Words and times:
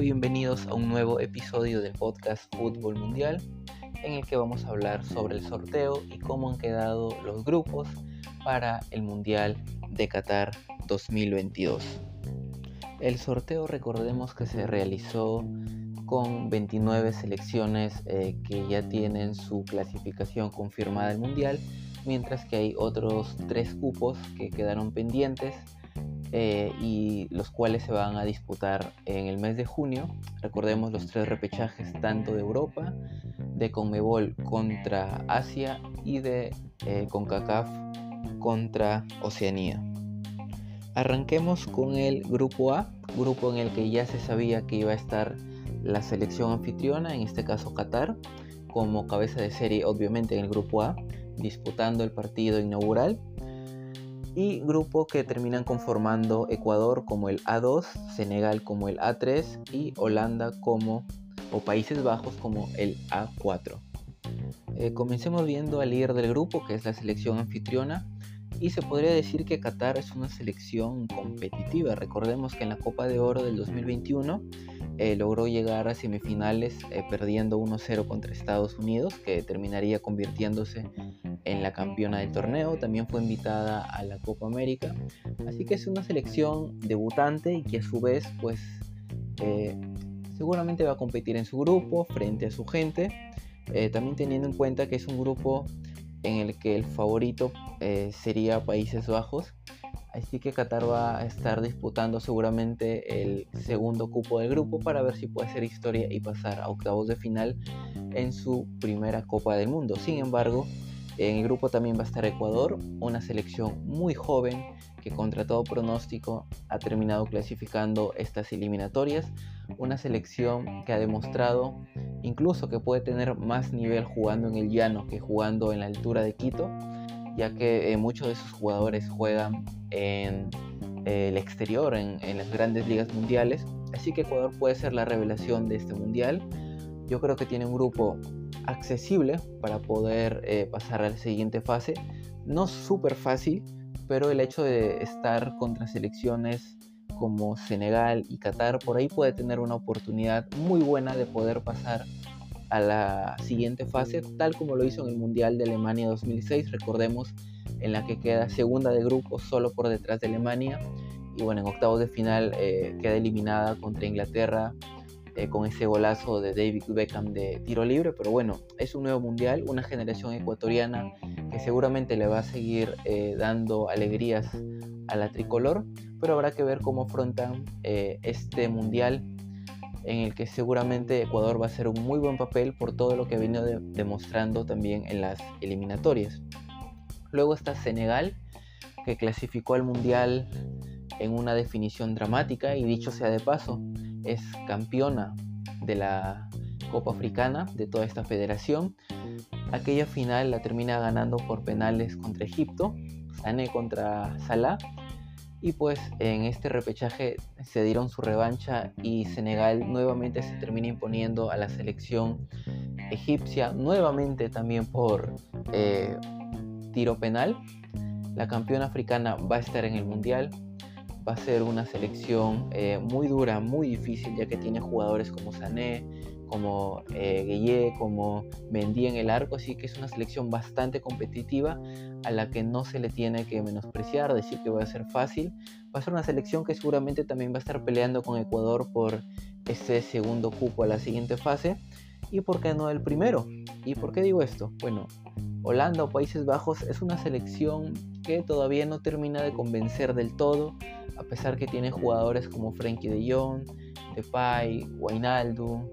Bienvenidos 0.00 0.66
a 0.66 0.74
un 0.74 0.90
nuevo 0.90 1.20
episodio 1.20 1.80
del 1.80 1.94
podcast 1.94 2.54
Fútbol 2.54 2.96
Mundial 2.96 3.40
en 4.02 4.12
el 4.12 4.26
que 4.26 4.36
vamos 4.36 4.64
a 4.64 4.68
hablar 4.68 5.02
sobre 5.06 5.36
el 5.36 5.42
sorteo 5.42 6.02
y 6.10 6.18
cómo 6.18 6.50
han 6.50 6.58
quedado 6.58 7.08
los 7.24 7.44
grupos 7.44 7.88
para 8.44 8.80
el 8.90 9.02
Mundial 9.02 9.56
de 9.88 10.06
Qatar 10.06 10.50
2022. 10.86 11.82
El 13.00 13.16
sorteo 13.18 13.66
recordemos 13.66 14.34
que 14.34 14.44
se 14.44 14.66
realizó 14.66 15.42
con 16.04 16.50
29 16.50 17.14
selecciones 17.14 18.02
eh, 18.04 18.36
que 18.46 18.68
ya 18.68 18.86
tienen 18.86 19.34
su 19.34 19.64
clasificación 19.64 20.50
confirmada 20.50 21.10
al 21.10 21.18
Mundial, 21.18 21.58
mientras 22.04 22.44
que 22.44 22.56
hay 22.56 22.74
otros 22.76 23.34
tres 23.48 23.74
cupos 23.74 24.18
que 24.36 24.50
quedaron 24.50 24.92
pendientes 24.92 25.54
eh, 26.38 26.70
y 26.82 27.28
los 27.30 27.50
cuales 27.50 27.84
se 27.84 27.92
van 27.92 28.16
a 28.16 28.24
disputar 28.26 28.92
en 29.06 29.26
el 29.26 29.38
mes 29.38 29.56
de 29.56 29.64
junio. 29.64 30.06
Recordemos 30.42 30.92
los 30.92 31.06
tres 31.06 31.26
repechajes 31.26 31.98
tanto 32.02 32.34
de 32.34 32.40
Europa, 32.40 32.92
de 33.54 33.70
Conmebol 33.70 34.36
contra 34.44 35.24
Asia 35.28 35.80
y 36.04 36.18
de 36.18 36.54
eh, 36.84 37.06
CONCACAF 37.08 37.70
contra 38.38 39.06
Oceanía. 39.22 39.82
Arranquemos 40.94 41.66
con 41.66 41.96
el 41.96 42.20
grupo 42.24 42.74
A, 42.74 42.92
grupo 43.16 43.50
en 43.50 43.56
el 43.56 43.70
que 43.70 43.88
ya 43.88 44.04
se 44.04 44.20
sabía 44.20 44.66
que 44.66 44.76
iba 44.76 44.92
a 44.92 44.96
estar 44.96 45.36
la 45.82 46.02
selección 46.02 46.52
anfitriona, 46.52 47.14
en 47.14 47.22
este 47.22 47.44
caso 47.44 47.72
Qatar, 47.72 48.14
como 48.70 49.06
cabeza 49.06 49.40
de 49.40 49.50
serie 49.50 49.86
obviamente 49.86 50.36
en 50.36 50.44
el 50.44 50.50
grupo 50.50 50.82
A, 50.82 50.96
disputando 51.38 52.04
el 52.04 52.12
partido 52.12 52.60
inaugural 52.60 53.18
y 54.36 54.60
grupo 54.60 55.06
que 55.06 55.24
terminan 55.24 55.64
conformando 55.64 56.46
Ecuador 56.50 57.06
como 57.06 57.30
el 57.30 57.42
A2, 57.44 57.84
Senegal 58.14 58.62
como 58.62 58.88
el 58.88 58.98
A3 58.98 59.72
y 59.72 59.94
Holanda 59.96 60.52
como 60.60 61.06
o 61.50 61.60
Países 61.60 62.02
Bajos 62.02 62.34
como 62.36 62.68
el 62.76 62.98
A4. 63.08 63.80
Eh, 64.76 64.92
comencemos 64.92 65.46
viendo 65.46 65.80
al 65.80 65.88
líder 65.88 66.12
del 66.12 66.28
grupo 66.28 66.66
que 66.66 66.74
es 66.74 66.84
la 66.84 66.92
selección 66.92 67.38
anfitriona 67.38 68.06
y 68.60 68.70
se 68.70 68.82
podría 68.82 69.12
decir 69.12 69.44
que 69.44 69.60
Qatar 69.60 69.98
es 69.98 70.12
una 70.12 70.28
selección 70.28 71.06
competitiva. 71.06 71.94
Recordemos 71.94 72.54
que 72.54 72.64
en 72.64 72.70
la 72.70 72.76
Copa 72.76 73.06
de 73.06 73.18
Oro 73.18 73.42
del 73.42 73.56
2021 73.56 74.42
eh, 74.98 75.14
logró 75.16 75.46
llegar 75.46 75.88
a 75.88 75.94
semifinales 75.94 76.78
eh, 76.90 77.04
perdiendo 77.10 77.58
1-0 77.58 78.06
contra 78.06 78.32
Estados 78.32 78.78
Unidos, 78.78 79.14
que 79.14 79.42
terminaría 79.42 79.98
convirtiéndose 79.98 80.88
en 81.44 81.62
la 81.62 81.72
campeona 81.72 82.18
del 82.20 82.32
torneo, 82.32 82.76
también 82.78 83.06
fue 83.06 83.22
invitada 83.22 83.84
a 83.84 84.02
la 84.04 84.18
Copa 84.18 84.46
América, 84.46 84.94
así 85.46 85.64
que 85.64 85.74
es 85.74 85.86
una 85.86 86.02
selección 86.02 86.80
debutante 86.80 87.54
y 87.54 87.62
que 87.62 87.78
a 87.78 87.82
su 87.82 88.00
vez 88.00 88.26
pues 88.40 88.58
eh, 89.42 89.76
seguramente 90.36 90.82
va 90.84 90.92
a 90.92 90.96
competir 90.96 91.36
en 91.36 91.44
su 91.44 91.58
grupo 91.58 92.04
frente 92.06 92.46
a 92.46 92.50
su 92.50 92.64
gente, 92.64 93.12
también 93.92 94.14
teniendo 94.14 94.48
en 94.48 94.54
cuenta 94.54 94.88
que 94.88 94.94
es 94.94 95.06
un 95.08 95.20
grupo 95.20 95.66
en 96.22 96.38
el 96.38 96.58
que 96.58 96.76
el 96.76 96.84
favorito 96.84 97.52
eh, 97.80 98.10
sería 98.12 98.64
Países 98.64 99.06
Bajos, 99.06 99.54
así 100.12 100.38
que 100.38 100.52
Qatar 100.52 100.88
va 100.88 101.18
a 101.18 101.26
estar 101.26 101.60
disputando 101.60 102.20
seguramente 102.20 103.22
el 103.22 103.48
segundo 103.52 104.10
cupo 104.10 104.40
del 104.40 104.50
grupo 104.50 104.80
para 104.80 105.02
ver 105.02 105.16
si 105.16 105.26
puede 105.26 105.48
hacer 105.48 105.64
historia 105.64 106.06
y 106.10 106.20
pasar 106.20 106.60
a 106.60 106.68
octavos 106.68 107.06
de 107.06 107.16
final 107.16 107.56
en 108.12 108.32
su 108.32 108.66
primera 108.80 109.26
Copa 109.26 109.56
del 109.56 109.68
Mundo. 109.68 109.96
Sin 109.96 110.18
embargo, 110.18 110.66
en 111.18 111.36
el 111.36 111.44
grupo 111.44 111.70
también 111.70 111.96
va 111.96 112.02
a 112.02 112.06
estar 112.06 112.26
Ecuador, 112.26 112.78
una 113.00 113.22
selección 113.22 113.86
muy 113.86 114.12
joven 114.12 114.76
que 115.00 115.10
contra 115.10 115.46
todo 115.46 115.64
pronóstico 115.64 116.46
ha 116.68 116.78
terminado 116.78 117.24
clasificando 117.24 118.12
estas 118.16 118.52
eliminatorias. 118.52 119.26
Una 119.78 119.96
selección 119.96 120.84
que 120.84 120.92
ha 120.92 120.98
demostrado 120.98 121.80
incluso 122.26 122.68
que 122.68 122.80
puede 122.80 123.00
tener 123.02 123.36
más 123.36 123.72
nivel 123.72 124.04
jugando 124.04 124.48
en 124.48 124.56
el 124.56 124.68
llano 124.68 125.06
que 125.06 125.20
jugando 125.20 125.72
en 125.72 125.78
la 125.78 125.86
altura 125.86 126.22
de 126.22 126.34
Quito, 126.34 126.68
ya 127.36 127.54
que 127.54 127.92
eh, 127.92 127.96
muchos 127.96 128.26
de 128.26 128.34
sus 128.34 128.50
jugadores 128.50 129.08
juegan 129.08 129.64
en 129.90 130.50
eh, 131.04 131.28
el 131.28 131.36
exterior, 131.36 131.94
en, 131.94 132.18
las 132.36 132.50
grandes 132.50 132.88
ligas 132.88 133.14
mundiales. 133.14 133.64
Así 133.94 134.12
que 134.12 134.22
Ecuador 134.22 134.50
puede 134.58 134.74
ser 134.74 134.92
la 134.92 135.04
revelación 135.04 135.68
de 135.68 135.76
este 135.76 135.94
mundial. 135.94 136.42
Yo 137.06 137.20
creo 137.20 137.36
que 137.36 137.46
tiene 137.46 137.64
un 137.64 137.74
grupo 137.74 138.18
accesible 138.64 139.38
para 139.60 139.78
poder 139.78 140.42
eh, 140.44 140.68
pasar 140.70 141.02
a 141.02 141.10
la 141.10 141.16
siguiente 141.16 141.60
fase. 141.60 141.94
No 142.44 142.66
súper 142.66 143.14
fácil, 143.14 143.62
pero 144.08 144.32
el 144.32 144.40
hecho 144.40 144.64
de 144.64 145.00
estar 145.00 145.56
contra 145.58 145.86
selecciones 145.86 146.75
como 147.18 147.56
Senegal 147.56 148.24
y 148.28 148.38
Qatar, 148.38 148.78
por 148.78 148.96
ahí 148.96 149.08
puede 149.08 149.32
tener 149.32 149.60
una 149.60 149.74
oportunidad 149.74 150.46
muy 150.56 150.80
buena 150.80 151.16
de 151.16 151.26
poder 151.26 151.60
pasar 151.62 152.04
a 152.70 152.80
la 152.80 153.36
siguiente 153.42 153.86
fase, 153.86 154.22
tal 154.38 154.54
como 154.54 154.76
lo 154.76 154.84
hizo 154.84 155.02
en 155.02 155.10
el 155.10 155.16
Mundial 155.16 155.58
de 155.58 155.64
Alemania 155.64 156.08
2006, 156.08 156.70
recordemos, 156.72 157.34
en 157.80 157.92
la 157.92 158.04
que 158.06 158.18
queda 158.18 158.48
segunda 158.48 158.90
de 158.90 159.04
grupo 159.04 159.38
solo 159.38 159.72
por 159.72 159.88
detrás 159.88 160.20
de 160.20 160.28
Alemania, 160.28 160.80
y 161.36 161.42
bueno, 161.42 161.60
en 161.60 161.66
octavos 161.66 162.00
de 162.00 162.08
final 162.08 162.52
eh, 162.58 162.96
queda 163.00 163.14
eliminada 163.14 163.76
contra 163.76 164.06
Inglaterra 164.06 164.72
eh, 165.36 165.48
con 165.50 165.66
ese 165.66 165.84
golazo 165.84 166.40
de 166.40 166.54
David 166.54 166.84
Beckham 166.88 167.34
de 167.34 167.60
tiro 167.64 167.84
libre, 167.84 168.12
pero 168.12 168.30
bueno, 168.30 168.58
es 168.78 168.94
un 168.94 169.02
nuevo 169.02 169.20
mundial, 169.20 169.64
una 169.68 169.82
generación 169.82 170.32
ecuatoriana 170.32 171.12
que 171.52 171.58
seguramente 171.58 172.16
le 172.16 172.26
va 172.26 172.38
a 172.38 172.42
seguir 172.42 172.94
eh, 173.04 173.34
dando 173.38 173.90
alegrías 173.90 174.48
a 175.08 175.16
la 175.16 175.28
tricolor, 175.28 175.84
pero 176.20 176.34
habrá 176.34 176.52
que 176.52 176.62
ver 176.62 176.80
cómo 176.80 177.02
afrontan 177.02 177.64
eh, 177.82 178.18
este 178.22 178.68
mundial 178.68 179.22
en 180.04 180.18
el 180.18 180.34
que 180.34 180.46
seguramente 180.46 181.22
Ecuador 181.22 181.60
va 181.60 181.66
a 181.66 181.68
hacer 181.68 181.88
un 181.88 182.00
muy 182.02 182.18
buen 182.18 182.36
papel 182.36 182.74
por 182.74 182.96
todo 182.96 183.16
lo 183.16 183.26
que 183.26 183.34
ha 183.34 183.38
venido 183.38 183.64
demostrando 183.80 184.64
también 184.64 185.04
en 185.06 185.20
las 185.20 185.38
eliminatorias. 185.60 186.40
Luego 187.32 187.54
está 187.54 187.74
Senegal, 187.74 188.36
que 189.04 189.16
clasificó 189.16 189.74
al 189.74 189.82
mundial 189.82 190.48
en 191.18 191.32
una 191.32 191.54
definición 191.54 192.14
dramática 192.14 192.76
y 192.76 192.84
dicho 192.84 193.10
sea 193.10 193.30
de 193.30 193.40
paso, 193.40 193.80
es 194.24 194.40
campeona 194.66 195.34
de 195.84 195.96
la 195.96 196.48
Copa 196.90 197.10
Africana 197.10 197.66
de 197.74 197.86
toda 197.86 198.04
esta 198.04 198.24
federación. 198.24 198.96
Aquella 199.72 200.06
final 200.06 200.50
la 200.50 200.62
termina 200.62 200.98
ganando 201.00 201.36
por 201.36 201.64
penales 201.64 202.16
contra 202.16 202.44
Egipto, 202.44 202.94
Sané 203.42 203.68
contra 203.68 204.38
Salah. 204.40 204.78
Y 205.66 205.72
pues 205.72 205.98
en 206.20 206.44
este 206.44 206.68
repechaje 206.68 207.34
se 207.60 207.82
dieron 207.82 208.08
su 208.08 208.22
revancha 208.22 208.92
y 209.02 209.24
Senegal 209.24 209.80
nuevamente 209.92 210.40
se 210.40 210.54
termina 210.58 210.86
imponiendo 210.86 211.50
a 211.50 211.56
la 211.56 211.68
selección 211.68 212.46
egipcia, 213.10 213.72
nuevamente 213.72 214.48
también 214.48 214.86
por 214.86 215.34
eh, 215.72 216.16
tiro 216.92 217.18
penal. 217.18 217.56
La 218.36 218.46
campeona 218.46 218.84
africana 218.84 219.34
va 219.34 219.56
a 219.56 219.58
estar 219.58 219.84
en 219.84 219.94
el 219.94 220.04
mundial, 220.04 220.50
va 221.28 221.32
a 221.32 221.36
ser 221.36 221.64
una 221.64 221.84
selección 221.84 222.68
eh, 222.70 223.00
muy 223.02 223.26
dura, 223.26 223.58
muy 223.58 223.88
difícil, 223.88 224.36
ya 224.36 224.46
que 224.46 224.56
tiene 224.56 224.78
jugadores 224.78 225.32
como 225.32 225.50
Sané, 225.52 226.04
como 226.46 227.02
eh, 227.14 227.44
Gueye, 227.46 227.94
como 227.98 228.44
Mendy 228.70 229.06
en 229.06 229.16
el 229.16 229.30
arco, 229.30 229.56
así 229.56 229.76
que 229.76 229.86
es 229.86 229.96
una 229.98 230.08
selección 230.08 230.50
bastante 230.50 231.00
competitiva 231.00 231.80
a 232.24 232.30
la 232.30 232.50
que 232.50 232.62
no 232.62 232.84
se 232.84 232.98
le 232.98 233.08
tiene 233.08 233.46
que 233.46 233.62
menospreciar, 233.62 234.34
decir 234.34 234.60
que 234.62 234.70
va 234.70 234.82
a 234.82 234.86
ser 234.86 235.04
fácil. 235.06 235.52
Va 235.94 236.00
a 236.00 236.02
ser 236.02 236.12
una 236.12 236.22
selección 236.22 236.64
que 236.64 236.74
seguramente 236.74 237.24
también 237.24 237.52
va 237.52 237.56
a 237.56 237.60
estar 237.60 237.84
peleando 237.84 238.22
con 238.22 238.38
Ecuador 238.38 238.90
por 238.92 239.22
ese 239.68 240.02
segundo 240.02 240.50
cupo 240.50 240.82
a 240.82 240.86
la 240.86 240.98
siguiente 240.98 241.36
fase. 241.36 241.76
¿Y 242.30 242.40
por 242.40 242.60
qué 242.60 242.74
no 242.74 242.90
el 242.90 243.02
primero? 243.02 243.46
¿Y 243.84 243.94
por 243.94 244.12
qué 244.12 244.22
digo 244.22 244.42
esto? 244.42 244.72
Bueno, 244.80 245.06
Holanda 245.62 246.04
o 246.04 246.08
Países 246.08 246.44
Bajos 246.44 246.82
es 246.82 247.02
una 247.02 247.18
selección 247.18 247.94
que 248.22 248.42
todavía 248.42 248.86
no 248.86 249.00
termina 249.00 249.42
de 249.42 249.52
convencer 249.52 250.14
del 250.14 250.34
todo 250.34 250.74
a 251.16 251.22
pesar 251.22 251.56
que 251.56 251.66
tiene 251.66 251.90
jugadores 251.90 252.48
como 252.48 252.72
Frankie 252.72 253.08
de 253.08 253.32
Jong, 253.32 253.64
Depay, 254.14 254.86
Wijnaldum, 254.98 255.88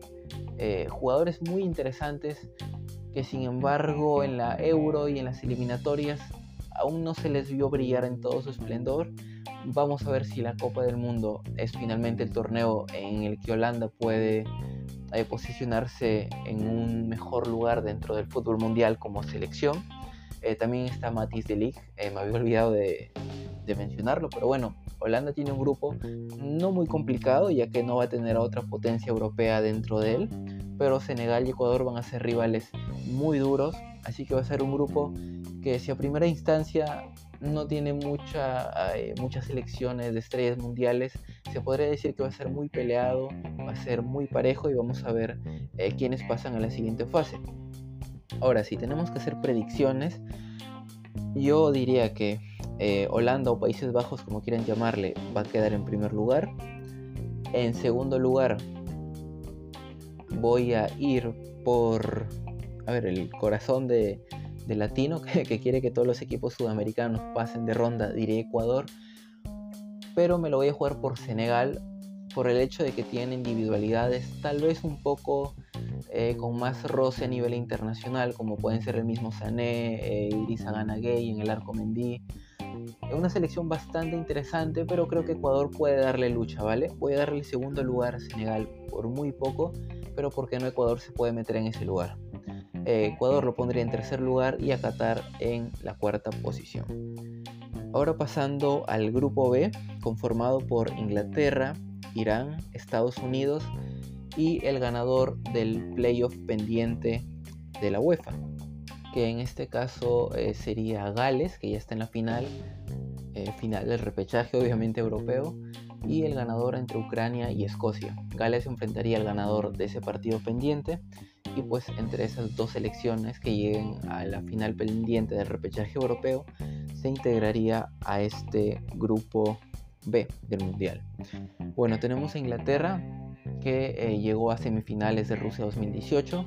eh, 0.57 0.88
jugadores 0.89 1.41
muy 1.41 1.63
interesantes 1.63 2.47
que 3.13 3.23
sin 3.23 3.44
embargo 3.44 4.23
en 4.23 4.38
la 4.38 4.55
Euro 4.57 5.07
y 5.07 5.19
en 5.19 5.25
las 5.25 5.44
eliminatorias 5.44 6.19
aún 6.75 7.03
no 7.03 7.13
se 7.13 7.29
les 7.29 7.51
vio 7.51 7.69
brillar 7.69 8.05
en 8.05 8.19
todo 8.19 8.41
su 8.41 8.50
esplendor. 8.50 9.11
Vamos 9.65 10.05
a 10.05 10.11
ver 10.11 10.25
si 10.25 10.41
la 10.41 10.55
Copa 10.57 10.83
del 10.83 10.97
Mundo 10.97 11.41
es 11.57 11.71
finalmente 11.71 12.23
el 12.23 12.31
torneo 12.31 12.85
en 12.94 13.23
el 13.23 13.39
que 13.39 13.53
Holanda 13.53 13.88
puede 13.88 14.44
eh, 15.13 15.25
posicionarse 15.25 16.29
en 16.45 16.67
un 16.67 17.07
mejor 17.07 17.47
lugar 17.47 17.83
dentro 17.83 18.15
del 18.15 18.25
fútbol 18.25 18.57
mundial 18.57 18.97
como 18.97 19.23
selección. 19.23 19.83
Eh, 20.41 20.55
también 20.55 20.85
está 20.85 21.11
Matis 21.11 21.45
de 21.45 21.55
Ligt, 21.55 21.77
me 21.97 22.19
había 22.19 22.33
olvidado 22.33 22.71
de 22.71 23.11
mencionarlo, 23.65 24.29
pero 24.29 24.47
bueno, 24.47 24.75
Holanda 25.03 25.33
tiene 25.33 25.51
un 25.51 25.59
grupo 25.59 25.95
no 26.39 26.71
muy 26.71 26.88
complicado 26.88 27.51
ya 27.51 27.67
que 27.67 27.83
no 27.83 27.97
va 27.97 28.05
a 28.05 28.09
tener 28.09 28.38
a 28.38 28.41
otra 28.41 28.61
potencia 28.61 29.09
europea 29.09 29.61
dentro 29.61 30.00
de 30.00 30.15
él, 30.15 30.29
pero 30.77 31.00
Senegal 31.01 31.45
y 31.45 31.51
Ecuador 31.51 31.83
van 31.83 31.97
a 31.97 32.03
ser 32.03 32.23
rivales 32.23 32.69
muy 33.05 33.38
duros, 33.38 33.75
así 34.05 34.25
que 34.25 34.33
va 34.33 34.41
a 34.41 34.45
ser 34.45 34.63
un 34.63 34.71
grupo 34.71 35.13
que 35.61 35.79
si 35.79 35.91
a 35.91 35.95
primera 35.95 36.25
instancia 36.25 37.03
no 37.41 37.67
tiene 37.67 37.91
mucha, 37.91 38.95
eh, 38.95 39.13
muchas 39.19 39.45
selecciones 39.45 40.13
de 40.13 40.19
estrellas 40.19 40.57
mundiales. 40.57 41.19
Se 41.51 41.59
podría 41.59 41.88
decir 41.88 42.15
que 42.15 42.23
va 42.23 42.29
a 42.29 42.31
ser 42.31 42.50
muy 42.50 42.69
peleado, 42.69 43.27
va 43.59 43.73
a 43.73 43.75
ser 43.75 44.01
muy 44.01 44.27
parejo 44.27 44.69
y 44.69 44.73
vamos 44.73 45.03
a 45.03 45.11
ver 45.11 45.38
eh, 45.77 45.94
quiénes 45.97 46.23
pasan 46.23 46.55
a 46.55 46.61
la 46.61 46.71
siguiente 46.71 47.05
fase. 47.05 47.38
Ahora, 48.39 48.63
si 48.63 48.77
tenemos 48.77 49.11
que 49.11 49.19
hacer 49.19 49.39
predicciones, 49.41 50.21
yo 51.36 51.71
diría 51.71 52.13
que 52.13 52.39
eh, 52.80 53.07
Holanda 53.10 53.51
o 53.51 53.60
Países 53.60 53.92
Bajos, 53.92 54.21
como 54.21 54.42
quieran 54.42 54.65
llamarle, 54.65 55.13
va 55.36 55.42
a 55.42 55.44
quedar 55.45 55.74
en 55.74 55.86
primer 55.86 56.13
lugar. 56.13 56.50
En 57.54 57.74
segundo 57.74 58.19
lugar, 58.19 58.57
voy 60.42 60.74
a 60.74 60.88
ir 60.98 61.33
por, 61.63 62.27
a 62.86 62.92
ver, 62.92 63.06
el 63.06 63.30
corazón 63.30 63.88
de, 63.88 64.21
latino 64.68 65.21
que, 65.21 65.60
quiere 65.60 65.81
que 65.81 65.92
todos 65.92 66.07
los 66.07 66.21
equipos 66.21 66.54
sudamericanos 66.56 67.21
pasen 67.36 67.65
de 67.65 67.74
ronda, 67.74 68.12
diré 68.12 68.39
Ecuador. 68.39 68.86
Pero 70.15 70.38
me 70.38 70.50
lo 70.50 70.57
voy 70.57 70.69
a 70.69 70.74
jugar 70.74 71.00
por 71.00 71.18
Senegal 71.18 71.81
por 72.33 72.47
el 72.47 72.57
hecho 72.57 72.83
de 72.83 72.91
que 72.91 73.03
tiene 73.03 73.35
individualidades 73.35 74.27
tal 74.41 74.62
vez 74.62 74.83
un 74.83 75.01
poco 75.01 75.53
eh, 76.12 76.35
con 76.38 76.57
más 76.57 76.83
roce 76.83 77.25
a 77.25 77.27
nivel 77.27 77.53
internacional, 77.53 78.33
como 78.33 78.57
pueden 78.57 78.81
ser 78.81 78.95
el 78.97 79.06
mismo 79.06 79.31
Sané, 79.31 79.95
eh, 79.95 80.30
Idrissa 80.30 80.71
Gay 80.71 81.30
en 81.30 81.41
el 81.41 81.50
arco 81.50 81.74
Mendy. 81.74 82.21
Es 83.09 83.13
una 83.13 83.30
selección 83.30 83.69
bastante 83.69 84.15
interesante, 84.15 84.85
pero 84.85 85.07
creo 85.07 85.25
que 85.25 85.33
Ecuador 85.33 85.69
puede 85.71 85.97
darle 85.97 86.30
lucha, 86.30 86.63
¿vale? 86.63 86.91
Voy 86.97 87.13
a 87.13 87.19
darle 87.19 87.39
el 87.39 87.45
segundo 87.45 87.83
lugar 87.83 88.15
a 88.15 88.19
Senegal 88.19 88.68
por 88.89 89.07
muy 89.07 89.31
poco, 89.31 89.74
pero 90.15 90.29
porque 90.29 90.59
no 90.59 90.68
Ecuador 90.68 91.00
se 91.00 91.12
puede 91.12 91.33
meter 91.33 91.56
en 91.56 91.68
ese 91.68 91.86
lugar. 91.86 92.18
Eh, 92.86 93.12
Ecuador 93.13 93.45
lo 93.45 93.56
pondría 93.56 93.81
en 93.81 93.91
tercer 93.91 94.19
lugar 94.19 94.57
y 94.59 94.71
a 94.71 94.81
Qatar 94.81 95.21
en 95.39 95.71
la 95.81 95.95
cuarta 95.97 96.31
posición. 96.31 96.86
Ahora 97.94 98.18
pasando 98.18 98.83
al 98.88 99.12
grupo 99.12 99.50
B, 99.50 99.71
conformado 100.01 100.59
por 100.59 100.91
Inglaterra, 100.91 101.74
Irán, 102.15 102.57
Estados 102.74 103.18
Unidos 103.18 103.63
y 104.36 104.65
el 104.65 104.80
ganador 104.80 105.38
del 105.54 105.94
playoff 105.95 106.36
pendiente 106.48 107.24
de 107.81 107.92
la 107.92 108.00
UEFA, 108.00 108.31
que 109.13 109.30
en 109.30 109.39
este 109.39 109.68
caso 109.68 110.33
eh, 110.36 110.54
sería 110.54 111.12
Gales, 111.12 111.60
que 111.60 111.71
ya 111.71 111.77
está 111.77 111.94
en 111.95 112.00
la 112.00 112.07
final, 112.07 112.45
eh, 113.33 113.51
final 113.60 113.88
del 113.88 114.00
repechaje 114.00 114.57
obviamente 114.57 115.01
europeo, 115.01 115.56
y 116.07 116.24
el 116.24 116.36
ganador 116.36 116.75
entre 116.75 116.98
Ucrania 116.98 117.51
y 117.51 117.63
Escocia. 117.63 118.15
Gales 118.36 118.65
enfrentaría 118.65 119.18
al 119.18 119.24
ganador 119.24 119.75
de 119.77 119.86
ese 119.86 120.01
partido 120.01 120.39
pendiente 120.39 121.00
y 121.56 121.62
pues 121.62 121.88
entre 121.98 122.25
esas 122.25 122.56
dos 122.56 122.71
selecciones 122.71 123.39
que 123.39 123.56
lleguen 123.56 123.98
a 124.10 124.25
la 124.25 124.42
final 124.42 124.75
pendiente 124.75 125.36
del 125.36 125.48
repechaje 125.48 125.94
europeo 125.95 126.45
se 126.95 127.10
integraría 127.10 127.89
a 128.06 128.21
este 128.21 128.81
grupo 128.95 129.60
B 130.05 130.27
del 130.47 130.63
Mundial. 130.63 131.01
Bueno, 131.75 132.00
tenemos 132.00 132.35
a 132.35 132.39
Inglaterra 132.39 133.01
que 133.61 133.95
eh, 133.97 134.19
llegó 134.19 134.51
a 134.51 134.57
semifinales 134.57 135.27
de 135.29 135.35
Rusia 135.35 135.65
2018, 135.65 136.45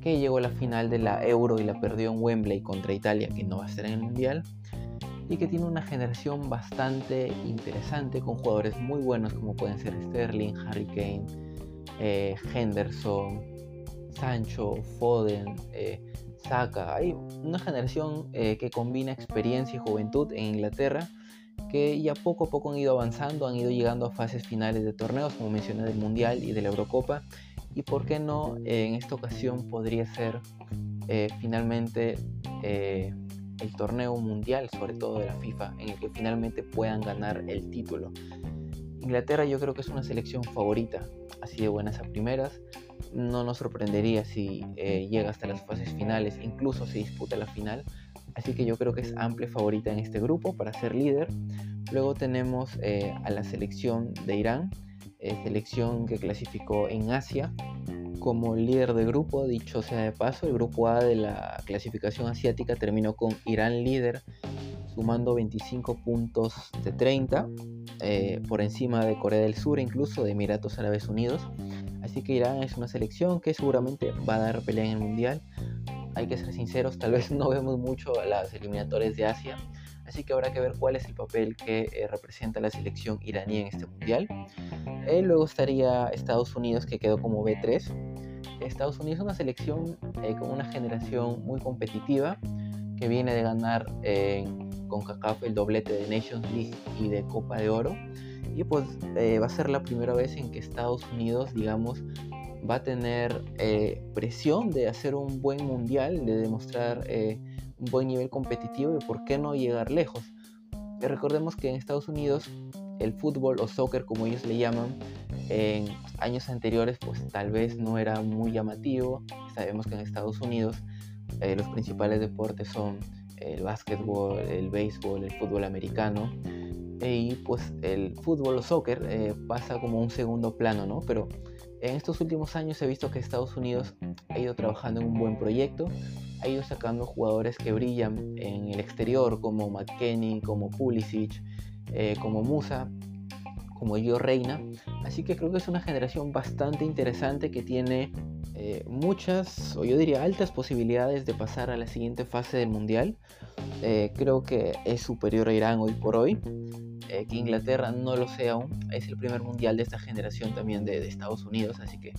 que 0.00 0.18
llegó 0.18 0.38
a 0.38 0.40
la 0.40 0.50
final 0.50 0.90
de 0.90 0.98
la 0.98 1.26
Euro 1.26 1.60
y 1.60 1.64
la 1.64 1.80
perdió 1.80 2.12
en 2.12 2.22
Wembley 2.22 2.60
contra 2.62 2.92
Italia, 2.92 3.28
que 3.28 3.44
no 3.44 3.58
va 3.58 3.66
a 3.66 3.68
estar 3.68 3.84
en 3.86 3.92
el 3.92 4.02
Mundial, 4.02 4.42
y 5.28 5.36
que 5.36 5.46
tiene 5.46 5.64
una 5.64 5.82
generación 5.82 6.48
bastante 6.50 7.32
interesante 7.46 8.20
con 8.20 8.36
jugadores 8.38 8.78
muy 8.80 9.00
buenos 9.00 9.32
como 9.34 9.54
pueden 9.54 9.78
ser 9.78 9.94
Sterling, 10.02 10.54
Harry 10.66 10.86
Kane, 10.86 11.26
eh, 12.00 12.34
Henderson, 12.52 13.40
Sancho, 14.10 14.76
Foden, 14.98 15.54
eh, 15.72 16.00
Saka. 16.36 16.96
Hay 16.96 17.14
una 17.42 17.58
generación 17.58 18.30
que 18.32 18.68
combina 18.74 19.12
experiencia 19.12 19.76
y 19.76 19.78
juventud 19.78 20.32
en 20.32 20.56
Inglaterra 20.56 21.08
que 21.70 22.00
ya 22.02 22.14
poco 22.14 22.44
a 22.44 22.50
poco 22.50 22.70
han 22.70 22.78
ido 22.78 22.92
avanzando, 22.92 23.46
han 23.46 23.56
ido 23.56 23.70
llegando 23.70 24.06
a 24.06 24.10
fases 24.10 24.46
finales 24.46 24.84
de 24.84 24.92
torneos, 24.92 25.32
como 25.34 25.50
mencioné, 25.50 25.84
del 25.84 25.96
Mundial 25.96 26.42
y 26.44 26.52
de 26.52 26.62
la 26.62 26.68
Eurocopa. 26.68 27.22
Y 27.74 27.82
por 27.82 28.04
qué 28.04 28.18
no, 28.18 28.56
en 28.64 28.94
esta 28.94 29.14
ocasión 29.14 29.68
podría 29.68 30.04
ser 30.06 30.40
eh, 31.08 31.28
finalmente 31.40 32.18
eh, 32.62 33.14
el 33.60 33.72
torneo 33.76 34.16
mundial, 34.16 34.68
sobre 34.70 34.94
todo 34.94 35.18
de 35.18 35.26
la 35.26 35.34
FIFA, 35.34 35.74
en 35.78 35.90
el 35.90 35.98
que 35.98 36.10
finalmente 36.10 36.62
puedan 36.62 37.00
ganar 37.00 37.44
el 37.48 37.70
título. 37.70 38.12
Inglaterra 39.00 39.44
yo 39.44 39.58
creo 39.58 39.74
que 39.74 39.80
es 39.80 39.88
una 39.88 40.02
selección 40.02 40.44
favorita, 40.44 41.08
así 41.40 41.56
de 41.56 41.68
buenas 41.68 41.98
a 41.98 42.02
primeras. 42.02 42.60
No 43.12 43.44
nos 43.44 43.58
sorprendería 43.58 44.24
si 44.24 44.64
eh, 44.76 45.08
llega 45.10 45.30
hasta 45.30 45.46
las 45.46 45.60
fases 45.66 45.92
finales, 45.94 46.38
incluso 46.40 46.86
se 46.86 46.98
disputa 46.98 47.36
la 47.36 47.46
final, 47.46 47.84
Así 48.34 48.54
que 48.54 48.64
yo 48.64 48.76
creo 48.76 48.92
que 48.92 49.02
es 49.02 49.14
amplia 49.16 49.48
favorita 49.48 49.92
en 49.92 49.98
este 49.98 50.20
grupo 50.20 50.56
para 50.56 50.72
ser 50.72 50.94
líder. 50.94 51.28
Luego 51.90 52.14
tenemos 52.14 52.78
eh, 52.82 53.14
a 53.24 53.30
la 53.30 53.44
selección 53.44 54.14
de 54.26 54.36
Irán, 54.36 54.70
eh, 55.18 55.38
selección 55.44 56.06
que 56.06 56.18
clasificó 56.18 56.88
en 56.88 57.10
Asia 57.10 57.52
como 58.22 58.54
líder 58.54 58.94
de 58.94 59.04
grupo, 59.04 59.48
dicho 59.48 59.82
sea 59.82 59.98
de 59.98 60.12
paso, 60.12 60.46
el 60.46 60.52
grupo 60.52 60.86
A 60.86 61.02
de 61.02 61.16
la 61.16 61.60
clasificación 61.66 62.28
asiática 62.28 62.76
terminó 62.76 63.14
con 63.16 63.34
Irán 63.46 63.82
líder, 63.82 64.22
sumando 64.94 65.34
25 65.34 65.96
puntos 66.04 66.54
de 66.84 66.92
30, 66.92 67.48
eh, 68.00 68.40
por 68.48 68.60
encima 68.60 69.04
de 69.04 69.18
Corea 69.18 69.40
del 69.40 69.54
Sur, 69.54 69.80
incluso 69.80 70.22
de 70.22 70.30
Emiratos 70.30 70.78
Árabes 70.78 71.08
Unidos. 71.08 71.42
Así 72.02 72.22
que 72.22 72.34
Irán 72.34 72.62
es 72.62 72.76
una 72.76 72.86
selección 72.86 73.40
que 73.40 73.54
seguramente 73.54 74.12
va 74.28 74.36
a 74.36 74.38
dar 74.40 74.62
pelea 74.62 74.84
en 74.84 74.92
el 74.92 74.98
Mundial 74.98 75.42
hay 76.14 76.26
que 76.26 76.36
ser 76.36 76.52
sinceros, 76.52 76.98
tal 76.98 77.12
vez 77.12 77.30
no 77.32 77.50
vemos 77.50 77.78
mucho 77.78 78.12
las 78.28 78.52
eliminatorias 78.54 79.16
de 79.16 79.26
Asia, 79.26 79.56
así 80.06 80.24
que 80.24 80.32
habrá 80.32 80.52
que 80.52 80.60
ver 80.60 80.74
cuál 80.78 80.96
es 80.96 81.06
el 81.06 81.14
papel 81.14 81.56
que 81.56 81.88
eh, 81.92 82.06
representa 82.08 82.60
la 82.60 82.70
selección 82.70 83.18
iraní 83.22 83.58
en 83.58 83.66
este 83.68 83.86
mundial. 83.86 84.28
Eh, 85.06 85.22
luego 85.22 85.44
estaría 85.44 86.08
Estados 86.08 86.54
Unidos 86.54 86.86
que 86.86 86.98
quedó 86.98 87.18
como 87.20 87.44
B3. 87.44 88.60
Estados 88.60 88.98
Unidos 89.00 89.18
es 89.18 89.24
una 89.24 89.34
selección 89.34 89.98
eh, 90.22 90.36
con 90.38 90.50
una 90.50 90.64
generación 90.64 91.44
muy 91.44 91.60
competitiva 91.60 92.38
que 92.96 93.08
viene 93.08 93.34
de 93.34 93.42
ganar 93.42 93.86
con 94.86 95.02
CACAF 95.02 95.42
el 95.42 95.54
doblete 95.54 95.92
de 95.92 96.02
Nations 96.02 96.48
League 96.52 96.74
y 97.00 97.08
de 97.08 97.22
Copa 97.24 97.56
de 97.56 97.68
Oro. 97.68 97.96
Y 98.54 98.62
pues 98.62 98.84
va 99.16 99.46
a 99.46 99.48
ser 99.48 99.68
la 99.68 99.82
primera 99.82 100.14
vez 100.14 100.36
en 100.36 100.52
que 100.52 100.60
Estados 100.60 101.02
Unidos, 101.12 101.52
digamos, 101.54 102.04
va 102.68 102.76
a 102.76 102.82
tener 102.82 103.42
eh, 103.58 104.02
presión 104.14 104.70
de 104.70 104.88
hacer 104.88 105.14
un 105.14 105.40
buen 105.42 105.64
mundial, 105.64 106.24
de 106.24 106.36
demostrar 106.36 107.04
eh, 107.06 107.38
un 107.78 107.90
buen 107.90 108.08
nivel 108.08 108.30
competitivo 108.30 108.96
y 109.00 109.04
por 109.04 109.24
qué 109.24 109.38
no 109.38 109.54
llegar 109.54 109.90
lejos. 109.90 110.22
Y 111.00 111.06
recordemos 111.06 111.56
que 111.56 111.68
en 111.68 111.76
Estados 111.76 112.08
Unidos 112.08 112.48
el 113.00 113.12
fútbol 113.12 113.60
o 113.60 113.66
soccer 113.66 114.04
como 114.04 114.26
ellos 114.26 114.46
le 114.46 114.56
llaman 114.58 114.96
en 115.48 115.86
años 116.18 116.48
anteriores 116.48 116.98
pues 116.98 117.26
tal 117.28 117.50
vez 117.50 117.76
no 117.76 117.98
era 117.98 118.20
muy 118.20 118.52
llamativo. 118.52 119.24
Sabemos 119.54 119.86
que 119.86 119.94
en 119.94 120.00
Estados 120.00 120.40
Unidos 120.40 120.76
eh, 121.40 121.56
los 121.56 121.68
principales 121.70 122.20
deportes 122.20 122.68
son 122.68 122.98
el 123.38 123.64
básquetbol, 123.64 124.38
el 124.38 124.70
béisbol, 124.70 125.24
el 125.24 125.32
fútbol 125.32 125.64
americano 125.64 126.32
y 127.04 127.34
pues 127.44 127.72
el 127.82 128.14
fútbol 128.14 128.58
o 128.58 128.62
soccer 128.62 129.34
pasa 129.48 129.80
como 129.80 130.00
un 130.00 130.10
segundo 130.10 130.56
plano, 130.56 130.86
¿no? 130.86 131.00
Pero 131.00 131.26
en 131.82 131.96
estos 131.96 132.20
últimos 132.20 132.54
años 132.54 132.80
he 132.80 132.86
visto 132.86 133.10
que 133.10 133.18
Estados 133.18 133.56
Unidos 133.56 133.94
ha 134.28 134.38
ido 134.38 134.54
trabajando 134.54 135.00
en 135.00 135.08
un 135.08 135.18
buen 135.18 135.36
proyecto, 135.36 135.88
ha 136.40 136.48
ido 136.48 136.62
sacando 136.62 137.04
jugadores 137.04 137.58
que 137.58 137.72
brillan 137.72 138.38
en 138.38 138.68
el 138.68 138.78
exterior 138.78 139.40
como 139.40 139.68
McKenny, 139.68 140.40
como 140.40 140.70
Pulisic, 140.70 141.42
eh, 141.92 142.14
como 142.20 142.42
Musa, 142.42 142.88
como 143.78 143.96
Gio 143.96 144.20
Reina. 144.20 144.62
Así 145.04 145.24
que 145.24 145.36
creo 145.36 145.50
que 145.50 145.58
es 145.58 145.66
una 145.66 145.80
generación 145.80 146.30
bastante 146.30 146.84
interesante 146.84 147.50
que 147.50 147.62
tiene 147.62 148.12
eh, 148.54 148.84
muchas, 148.88 149.76
o 149.76 149.84
yo 149.84 149.98
diría 149.98 150.22
altas 150.22 150.52
posibilidades 150.52 151.26
de 151.26 151.34
pasar 151.34 151.68
a 151.68 151.76
la 151.76 151.88
siguiente 151.88 152.24
fase 152.24 152.58
del 152.58 152.68
Mundial. 152.68 153.16
Eh, 153.82 154.12
creo 154.14 154.44
que 154.44 154.72
es 154.84 155.02
superior 155.02 155.48
a 155.48 155.52
Irán 155.52 155.80
hoy 155.80 155.92
por 155.94 156.14
hoy. 156.14 156.38
Eh, 157.12 157.26
que 157.26 157.36
Inglaterra 157.36 157.92
no 157.92 158.16
lo 158.16 158.26
sea 158.26 158.52
aún. 158.52 158.70
Es 158.90 159.06
el 159.06 159.18
primer 159.18 159.42
mundial 159.42 159.76
de 159.76 159.82
esta 159.82 159.98
generación 159.98 160.54
también 160.54 160.86
de, 160.86 161.06
Estados 161.06 161.44
Unidos, 161.44 161.78
así 161.78 162.00
que 162.00 162.14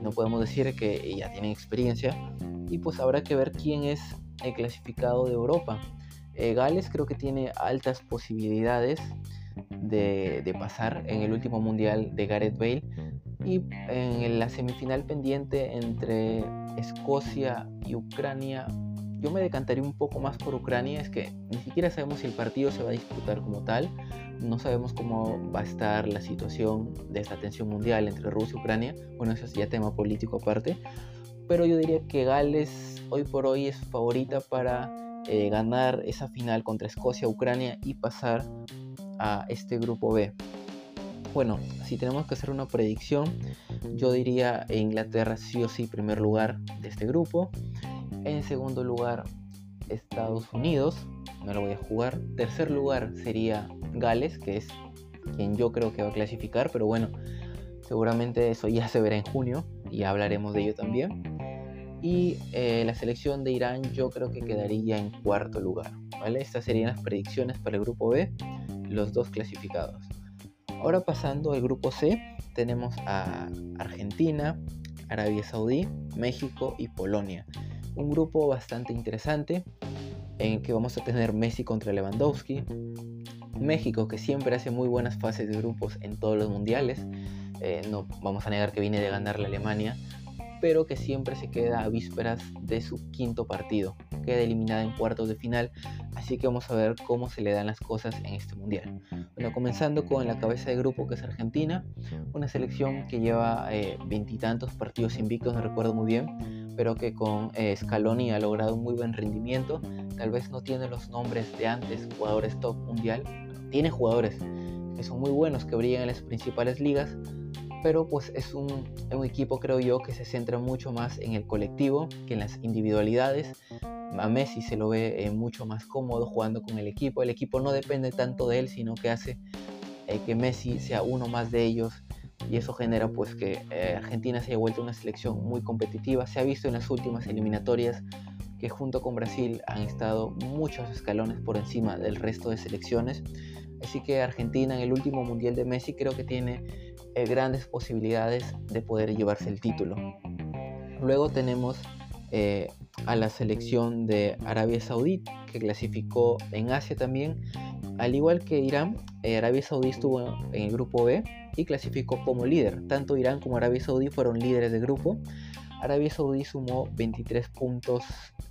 no 0.00 0.10
podemos 0.10 0.38
decir 0.38 0.76
que 0.76 1.12
ya 1.16 1.32
tienen 1.32 1.50
experiencia. 1.50 2.16
Y 2.68 2.78
pues 2.78 3.00
habrá 3.00 3.24
que 3.24 3.34
ver 3.34 3.50
quién 3.50 3.82
es 3.82 4.00
el 4.44 4.54
clasificado 4.54 5.26
de 5.26 5.32
Europa. 5.32 5.80
Eh, 6.34 6.54
Gales 6.54 6.88
creo 6.88 7.04
que 7.04 7.16
tiene 7.16 7.50
altas 7.56 8.00
posibilidades 8.00 9.00
de, 9.80 10.54
pasar 10.56 11.02
en 11.08 11.22
el 11.22 11.32
último 11.32 11.60
mundial 11.60 12.14
de 12.14 12.26
Gareth 12.28 12.56
Bale. 12.56 12.84
Y 13.44 13.60
en 13.88 14.38
la 14.38 14.48
semifinal 14.48 15.04
pendiente 15.04 15.76
entre 15.76 16.44
Escocia 16.78 17.68
y 17.84 17.96
Ucrania 17.96 18.68
yo 19.22 19.30
me 19.30 19.40
decantaría 19.40 19.82
un 19.82 19.92
poco 19.92 20.18
más 20.18 20.36
por 20.36 20.54
Ucrania, 20.54 21.00
es 21.00 21.08
que 21.08 21.32
ni 21.50 21.58
siquiera 21.58 21.90
sabemos 21.90 22.18
si 22.18 22.26
el 22.26 22.32
partido 22.32 22.72
se 22.72 22.82
va 22.82 22.90
a 22.90 22.92
disputar 22.92 23.40
como 23.40 23.62
tal, 23.62 23.88
no 24.40 24.58
sabemos 24.58 24.92
cómo 24.92 25.50
va 25.52 25.60
a 25.60 25.62
estar 25.62 26.08
la 26.08 26.20
situación 26.20 26.92
de 27.08 27.20
esta 27.20 27.36
tensión 27.40 27.68
mundial 27.68 28.08
entre 28.08 28.28
Rusia 28.30 28.56
y 28.56 28.60
Ucrania, 28.60 28.94
bueno, 29.16 29.32
eso 29.32 29.44
es 29.44 29.52
ya 29.52 29.68
tema 29.68 29.94
político 29.94 30.38
aparte, 30.42 30.76
pero 31.48 31.64
yo 31.64 31.76
diría 31.76 32.00
que 32.08 32.24
Gales 32.24 33.02
hoy 33.10 33.22
por 33.22 33.46
hoy 33.46 33.66
es 33.66 33.76
favorita 33.76 34.40
para 34.40 34.92
eh, 35.28 35.48
ganar 35.50 36.02
esa 36.04 36.28
final 36.28 36.64
contra 36.64 36.88
Escocia, 36.88 37.28
Ucrania 37.28 37.78
y 37.84 37.94
pasar 37.94 38.44
a 39.20 39.44
este 39.48 39.78
grupo 39.78 40.12
B. 40.12 40.32
Bueno, 41.32 41.58
si 41.84 41.96
tenemos 41.96 42.26
que 42.26 42.34
hacer 42.34 42.50
una 42.50 42.66
predicción, 42.66 43.38
yo 43.94 44.12
diría 44.12 44.66
Inglaterra 44.68 45.36
sí 45.36 45.62
o 45.62 45.68
sí 45.68 45.86
primer 45.86 46.20
lugar 46.20 46.58
de 46.80 46.88
este 46.88 47.06
grupo. 47.06 47.50
En 48.24 48.42
segundo 48.42 48.84
lugar, 48.84 49.24
Estados 49.88 50.52
Unidos, 50.52 51.06
me 51.44 51.54
lo 51.54 51.62
voy 51.62 51.72
a 51.72 51.76
jugar. 51.76 52.20
Tercer 52.36 52.70
lugar 52.70 53.12
sería 53.16 53.68
Gales, 53.94 54.38
que 54.38 54.56
es 54.58 54.68
quien 55.36 55.56
yo 55.56 55.72
creo 55.72 55.92
que 55.92 56.02
va 56.02 56.10
a 56.10 56.12
clasificar, 56.12 56.70
pero 56.70 56.86
bueno, 56.86 57.08
seguramente 57.86 58.50
eso 58.50 58.68
ya 58.68 58.88
se 58.88 59.00
verá 59.00 59.16
en 59.16 59.24
junio 59.24 59.64
y 59.90 60.04
hablaremos 60.04 60.54
de 60.54 60.62
ello 60.62 60.74
también. 60.74 61.22
Y 62.00 62.36
eh, 62.52 62.82
la 62.84 62.94
selección 62.94 63.44
de 63.44 63.52
Irán 63.52 63.82
yo 63.92 64.10
creo 64.10 64.30
que 64.30 64.40
quedaría 64.40 64.98
en 64.98 65.10
cuarto 65.22 65.60
lugar. 65.60 65.92
¿vale? 66.18 66.40
Estas 66.40 66.64
serían 66.64 66.88
las 66.88 67.00
predicciones 67.00 67.58
para 67.58 67.76
el 67.76 67.82
grupo 67.82 68.08
B, 68.08 68.32
los 68.88 69.12
dos 69.12 69.30
clasificados. 69.30 70.02
Ahora 70.80 71.00
pasando 71.00 71.52
al 71.52 71.60
grupo 71.60 71.92
C, 71.92 72.20
tenemos 72.54 72.94
a 73.06 73.48
Argentina, 73.78 74.60
Arabia 75.08 75.44
Saudí, 75.44 75.88
México 76.16 76.74
y 76.78 76.88
Polonia. 76.88 77.46
Un 77.94 78.10
grupo 78.10 78.48
bastante 78.48 78.92
interesante 78.92 79.64
en 80.38 80.54
el 80.54 80.62
que 80.62 80.72
vamos 80.72 80.96
a 80.98 81.04
tener 81.04 81.32
Messi 81.32 81.62
contra 81.64 81.92
Lewandowski, 81.92 82.64
México 83.58 84.08
que 84.08 84.18
siempre 84.18 84.56
hace 84.56 84.70
muy 84.70 84.88
buenas 84.88 85.18
fases 85.18 85.48
de 85.48 85.56
grupos 85.56 85.98
en 86.00 86.18
todos 86.18 86.36
los 86.36 86.48
mundiales, 86.48 87.06
eh, 87.60 87.82
no 87.90 88.08
vamos 88.22 88.46
a 88.46 88.50
negar 88.50 88.72
que 88.72 88.80
viene 88.80 89.00
de 89.00 89.08
ganar 89.08 89.38
la 89.38 89.46
Alemania, 89.46 89.96
pero 90.60 90.86
que 90.86 90.96
siempre 90.96 91.36
se 91.36 91.50
queda 91.50 91.82
a 91.82 91.88
vísperas 91.88 92.40
de 92.60 92.80
su 92.80 93.10
quinto 93.10 93.46
partido. 93.46 93.96
Queda 94.24 94.38
eliminada 94.38 94.82
en 94.84 94.92
cuartos 94.92 95.28
de 95.28 95.34
final, 95.34 95.72
así 96.14 96.38
que 96.38 96.46
vamos 96.46 96.70
a 96.70 96.74
ver 96.74 96.94
cómo 97.04 97.28
se 97.28 97.40
le 97.40 97.52
dan 97.52 97.66
las 97.66 97.80
cosas 97.80 98.16
en 98.18 98.34
este 98.34 98.54
mundial. 98.54 99.00
Bueno, 99.34 99.52
comenzando 99.52 100.06
con 100.06 100.26
la 100.26 100.38
cabeza 100.38 100.70
de 100.70 100.76
grupo 100.76 101.08
que 101.08 101.14
es 101.14 101.22
Argentina, 101.22 101.84
una 102.32 102.46
selección 102.46 103.08
que 103.08 103.18
lleva 103.18 103.68
eh, 103.72 103.98
veintitantos 104.06 104.72
partidos 104.74 105.18
invictos, 105.18 105.52
no 105.52 105.60
recuerdo 105.60 105.94
muy 105.94 106.06
bien, 106.06 106.61
pero 106.76 106.94
que 106.94 107.12
con 107.12 107.50
eh, 107.54 107.76
Scaloni 107.76 108.30
ha 108.32 108.40
logrado 108.40 108.74
un 108.74 108.82
muy 108.82 108.94
buen 108.94 109.12
rendimiento. 109.12 109.80
Tal 110.16 110.30
vez 110.30 110.50
no 110.50 110.62
tiene 110.62 110.88
los 110.88 111.08
nombres 111.10 111.46
de 111.58 111.66
antes, 111.66 112.08
jugadores 112.18 112.58
top 112.60 112.76
mundial, 112.76 113.22
tiene 113.70 113.90
jugadores 113.90 114.38
que 114.96 115.02
son 115.02 115.20
muy 115.20 115.30
buenos, 115.30 115.64
que 115.64 115.76
brillan 115.76 116.02
en 116.02 116.08
las 116.08 116.22
principales 116.22 116.80
ligas, 116.80 117.16
pero 117.82 118.08
pues 118.08 118.30
es 118.34 118.54
un, 118.54 118.88
equipo 119.24 119.58
creo 119.58 119.80
yo 119.80 119.98
que 119.98 120.12
se 120.12 120.24
centra 120.24 120.58
mucho 120.58 120.92
más 120.92 121.18
en 121.18 121.34
el 121.34 121.46
colectivo 121.46 122.08
que 122.26 122.34
en 122.34 122.40
las 122.40 122.58
individualidades. 122.62 123.60
A 124.18 124.28
Messi 124.28 124.62
se 124.62 124.76
lo 124.76 124.90
ve 124.90 125.24
eh, 125.24 125.30
mucho 125.30 125.64
más 125.64 125.86
cómodo 125.86 126.26
jugando 126.26 126.62
con 126.62 126.78
el 126.78 126.86
equipo. 126.86 127.22
El 127.22 127.30
equipo 127.30 127.60
no 127.60 127.72
depende 127.72 128.12
tanto 128.12 128.46
de 128.46 128.58
él, 128.58 128.68
sino 128.68 128.94
que 128.94 129.10
hace 129.10 129.38
eh, 130.06 130.20
que 130.26 130.34
Messi 130.34 130.78
sea 130.78 131.02
uno 131.02 131.28
más 131.28 131.50
de 131.50 131.64
ellos 131.64 132.04
y 132.50 132.56
eso 132.56 132.72
genera 132.72 133.08
pues 133.08 133.34
que 133.34 133.60
eh, 133.70 133.94
Argentina 133.96 134.40
se 134.40 134.52
haya 134.52 134.58
vuelto 134.58 134.82
una 134.82 134.92
selección 134.92 135.42
muy 135.44 135.62
competitiva. 135.62 136.26
Se 136.26 136.40
ha 136.40 136.42
visto 136.42 136.68
en 136.68 136.74
las 136.74 136.90
últimas 136.90 137.26
eliminatorias 137.26 138.02
que 138.58 138.68
junto 138.68 139.02
con 139.02 139.14
Brasil 139.14 139.60
han 139.66 139.82
estado 139.82 140.30
muchos 140.30 140.88
escalones 140.90 141.40
por 141.40 141.56
encima 141.56 141.96
del 141.98 142.16
resto 142.16 142.50
de 142.50 142.56
selecciones. 142.56 143.22
Así 143.82 144.02
que 144.02 144.22
Argentina 144.22 144.76
en 144.76 144.82
el 144.82 144.92
último 144.92 145.24
Mundial 145.24 145.56
de 145.56 145.64
Messi 145.64 145.94
creo 145.94 146.12
que 146.12 146.24
tiene 146.24 146.64
eh, 147.14 147.26
grandes 147.26 147.66
posibilidades 147.66 148.54
de 148.68 148.80
poder 148.82 149.16
llevarse 149.16 149.48
el 149.48 149.60
título. 149.60 149.96
Luego 151.00 151.28
tenemos 151.28 151.76
eh, 152.30 152.68
a 153.06 153.16
la 153.16 153.28
selección 153.28 154.06
de 154.06 154.36
Arabia 154.46 154.80
Saudí 154.80 155.22
que 155.50 155.58
clasificó 155.58 156.38
en 156.52 156.70
Asia 156.70 156.96
también. 156.96 157.42
Al 157.98 158.14
igual 158.14 158.40
que 158.40 158.58
Irán, 158.58 158.96
eh, 159.22 159.36
Arabia 159.38 159.62
Saudí 159.62 159.90
estuvo 159.90 160.20
en 160.52 160.62
el 160.62 160.72
grupo 160.72 161.04
B 161.04 161.24
y 161.56 161.64
clasificó 161.64 162.24
como 162.24 162.46
líder. 162.46 162.86
Tanto 162.88 163.16
Irán 163.16 163.40
como 163.40 163.56
Arabia 163.56 163.80
Saudí 163.80 164.08
fueron 164.08 164.38
líderes 164.38 164.72
de 164.72 164.80
grupo. 164.80 165.18
Arabia 165.80 166.10
Saudí 166.10 166.44
sumó 166.44 166.88
23 166.94 167.48
puntos 167.48 168.04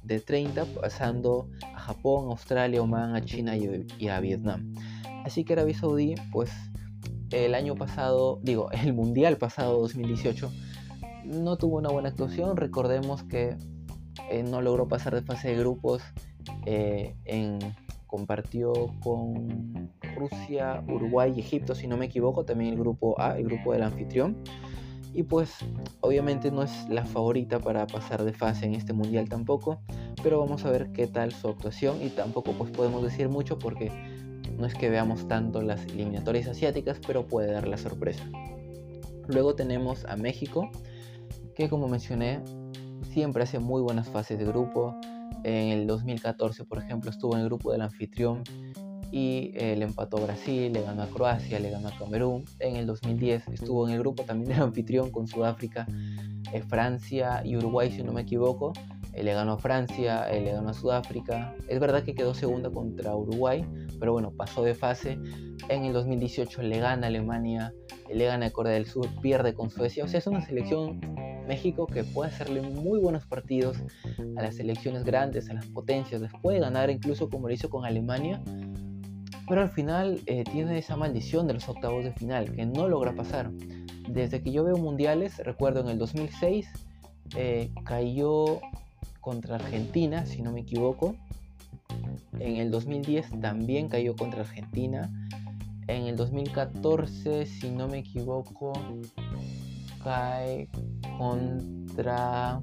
de 0.04 0.20
30, 0.20 0.66
pasando 0.66 1.50
a 1.74 1.80
Japón, 1.80 2.30
Australia, 2.30 2.82
Oman, 2.82 3.16
a 3.16 3.24
China 3.24 3.56
y 3.56 4.08
a 4.08 4.20
Vietnam. 4.20 4.74
Así 5.24 5.44
que 5.44 5.54
Arabia 5.54 5.78
Saudí, 5.78 6.16
pues 6.32 6.52
el 7.32 7.56
año 7.56 7.76
pasado, 7.76 8.40
digo, 8.44 8.70
el 8.84 8.94
Mundial 8.94 9.38
pasado 9.38 9.80
2018, 9.80 10.52
no 11.26 11.58
tuvo 11.58 11.78
una 11.78 11.90
buena 11.90 12.10
actuación. 12.10 12.58
Recordemos 12.58 13.24
que 13.24 13.56
eh, 14.30 14.44
no 14.44 14.62
logró 14.62 14.88
pasar 14.88 15.16
de 15.16 15.22
fase 15.22 15.50
de 15.50 15.58
grupos. 15.58 16.02
Eh, 16.66 17.16
en, 17.26 17.60
compartió 18.12 18.74
con 19.00 19.90
Rusia, 20.16 20.84
Uruguay 20.88 21.34
y 21.36 21.40
Egipto, 21.40 21.74
si 21.74 21.88
no 21.88 21.96
me 21.96 22.06
equivoco, 22.06 22.44
también 22.44 22.74
el 22.74 22.80
grupo 22.80 23.20
A, 23.20 23.38
el 23.38 23.46
grupo 23.46 23.72
del 23.72 23.84
anfitrión. 23.84 24.38
Y 25.14 25.24
pues 25.24 25.56
obviamente 26.02 26.52
no 26.52 26.64
es 26.64 26.88
la 26.90 27.06
favorita 27.06 27.60
para 27.60 27.88
pasar 27.88 28.24
de 28.24 28.34
fase 28.34 28.66
en 28.66 28.76
este 28.76 28.94
mundial 28.94 29.28
tampoco, 29.30 29.82
pero 30.22 30.40
vamos 30.40 30.66
a 30.66 30.72
ver 30.72 30.92
qué 30.92 31.08
tal 31.08 31.32
su 31.32 31.48
actuación 31.48 32.02
y 32.02 32.10
tampoco 32.10 32.52
pues 32.54 32.72
podemos 32.72 33.02
decir 33.02 33.28
mucho 33.28 33.58
porque 33.58 33.92
no 34.58 34.66
es 34.66 34.74
que 34.76 34.90
veamos 34.90 35.28
tanto 35.28 35.62
las 35.62 35.84
eliminatorias 35.86 36.48
asiáticas, 36.48 37.00
pero 37.06 37.28
puede 37.28 37.52
dar 37.52 37.68
la 37.68 37.78
sorpresa. 37.78 38.24
Luego 39.28 39.56
tenemos 39.56 40.06
a 40.06 40.18
México, 40.18 40.70
que 41.56 41.70
como 41.70 41.88
mencioné, 41.88 42.42
siempre 43.14 43.44
hace 43.44 43.60
muy 43.60 43.82
buenas 43.82 44.10
fases 44.10 44.38
de 44.38 44.46
grupo. 44.46 44.96
En 45.44 45.70
el 45.70 45.88
2014, 45.88 46.66
por 46.66 46.78
ejemplo, 46.78 47.10
estuvo 47.10 47.36
en 47.36 47.42
el 47.42 47.48
grupo 47.48 47.72
del 47.72 47.82
anfitrión 47.82 48.44
y 49.12 49.52
eh, 49.56 49.76
le 49.76 49.86
empató 49.86 50.18
a 50.18 50.22
Brasil, 50.22 50.72
le 50.72 50.82
ganó 50.82 51.04
a 51.04 51.08
Croacia, 51.08 51.60
le 51.60 51.70
ganó 51.70 51.90
a 51.90 51.98
Camerún. 51.98 52.46
En 52.60 52.78
el 52.78 52.86
2010 52.86 53.48
estuvo 53.50 53.88
en 53.88 53.94
el 53.94 54.00
grupo 54.00 54.24
también 54.24 54.52
del 54.52 54.62
anfitrión 54.62 55.12
con 55.12 55.28
Sudáfrica, 55.28 55.86
eh, 56.54 56.62
Francia 56.62 57.42
y 57.44 57.58
Uruguay, 57.58 57.92
si 57.92 58.04
no 58.04 58.14
me 58.14 58.22
equivoco. 58.22 58.72
Eh, 59.14 59.24
le 59.24 59.34
ganó 59.34 59.54
a 59.54 59.58
Francia, 59.58 60.28
le 60.32 60.54
ganó 60.54 60.70
a 60.70 60.74
Sudáfrica. 60.74 61.54
Es 61.68 61.80
verdad 61.80 62.04
que 62.04 62.16
quedó 62.16 62.34
segunda 62.34 62.70
contra 62.70 63.14
Uruguay, 63.14 63.66
pero 64.00 64.14
bueno, 64.14 64.32
pasó 64.32 64.64
de 64.64 64.76
fase. 64.76 65.20
En 65.68 65.84
el 65.84 65.92
2018 65.92 66.62
le 66.62 66.80
gana 66.80 67.08
a 67.08 67.10
Alemania, 67.10 67.74
le 68.10 68.26
gana 68.26 68.46
a 68.46 68.50
Corea 68.52 68.74
del 68.74 68.86
Sur, 68.86 69.10
pierde 69.22 69.54
con 69.54 69.70
Suecia. 69.70 70.06
O 70.06 70.08
sea, 70.08 70.20
es 70.20 70.28
una 70.28 70.42
selección 70.42 71.02
México 71.52 71.86
que 71.86 72.06
puede 72.06 72.30
hacerle 72.30 72.62
muy 72.62 72.98
buenos 72.98 73.26
partidos 73.26 73.76
a 74.38 74.42
las 74.42 74.56
selecciones 74.56 75.04
grandes, 75.04 75.50
a 75.50 75.54
las 75.54 75.66
potencias. 75.66 76.22
Les 76.22 76.32
puede 76.42 76.60
ganar 76.60 76.90
incluso 76.90 77.30
como 77.30 77.50
lo 77.50 77.54
hizo 77.54 77.70
con 77.70 77.84
Alemania. 77.84 78.42
Pero 79.50 79.62
al 79.62 79.70
final 79.70 80.22
eh, 80.28 80.46
tiene 80.46 80.78
esa 80.78 80.96
maldición 80.96 81.48
de 81.48 81.56
los 81.56 81.68
octavos 81.68 82.06
de 82.06 82.14
final, 82.14 82.54
que 82.56 82.66
no 82.66 82.88
logra 82.88 83.14
pasar. 83.14 83.52
Desde 84.08 84.42
que 84.42 84.54
yo 84.54 84.64
veo 84.64 84.78
mundiales, 84.78 85.40
recuerdo 85.40 85.82
en 85.82 85.90
el 85.90 85.98
2006, 85.98 86.70
eh, 87.36 87.70
cayó 87.84 88.62
contra 89.20 89.56
Argentina, 89.56 90.26
si 90.26 90.42
no 90.42 90.54
me 90.54 90.62
equivoco. 90.62 91.16
En 92.40 92.56
el 92.58 92.72
2010 92.72 93.42
también 93.42 93.90
cayó 93.90 94.16
contra 94.16 94.42
Argentina. 94.42 95.12
En 95.88 96.04
el 96.04 96.16
2014, 96.16 97.46
si 97.46 97.72
no 97.72 97.90
me 97.90 97.98
equivoco, 97.98 98.72
cae 100.04 100.70
contra... 101.18 102.62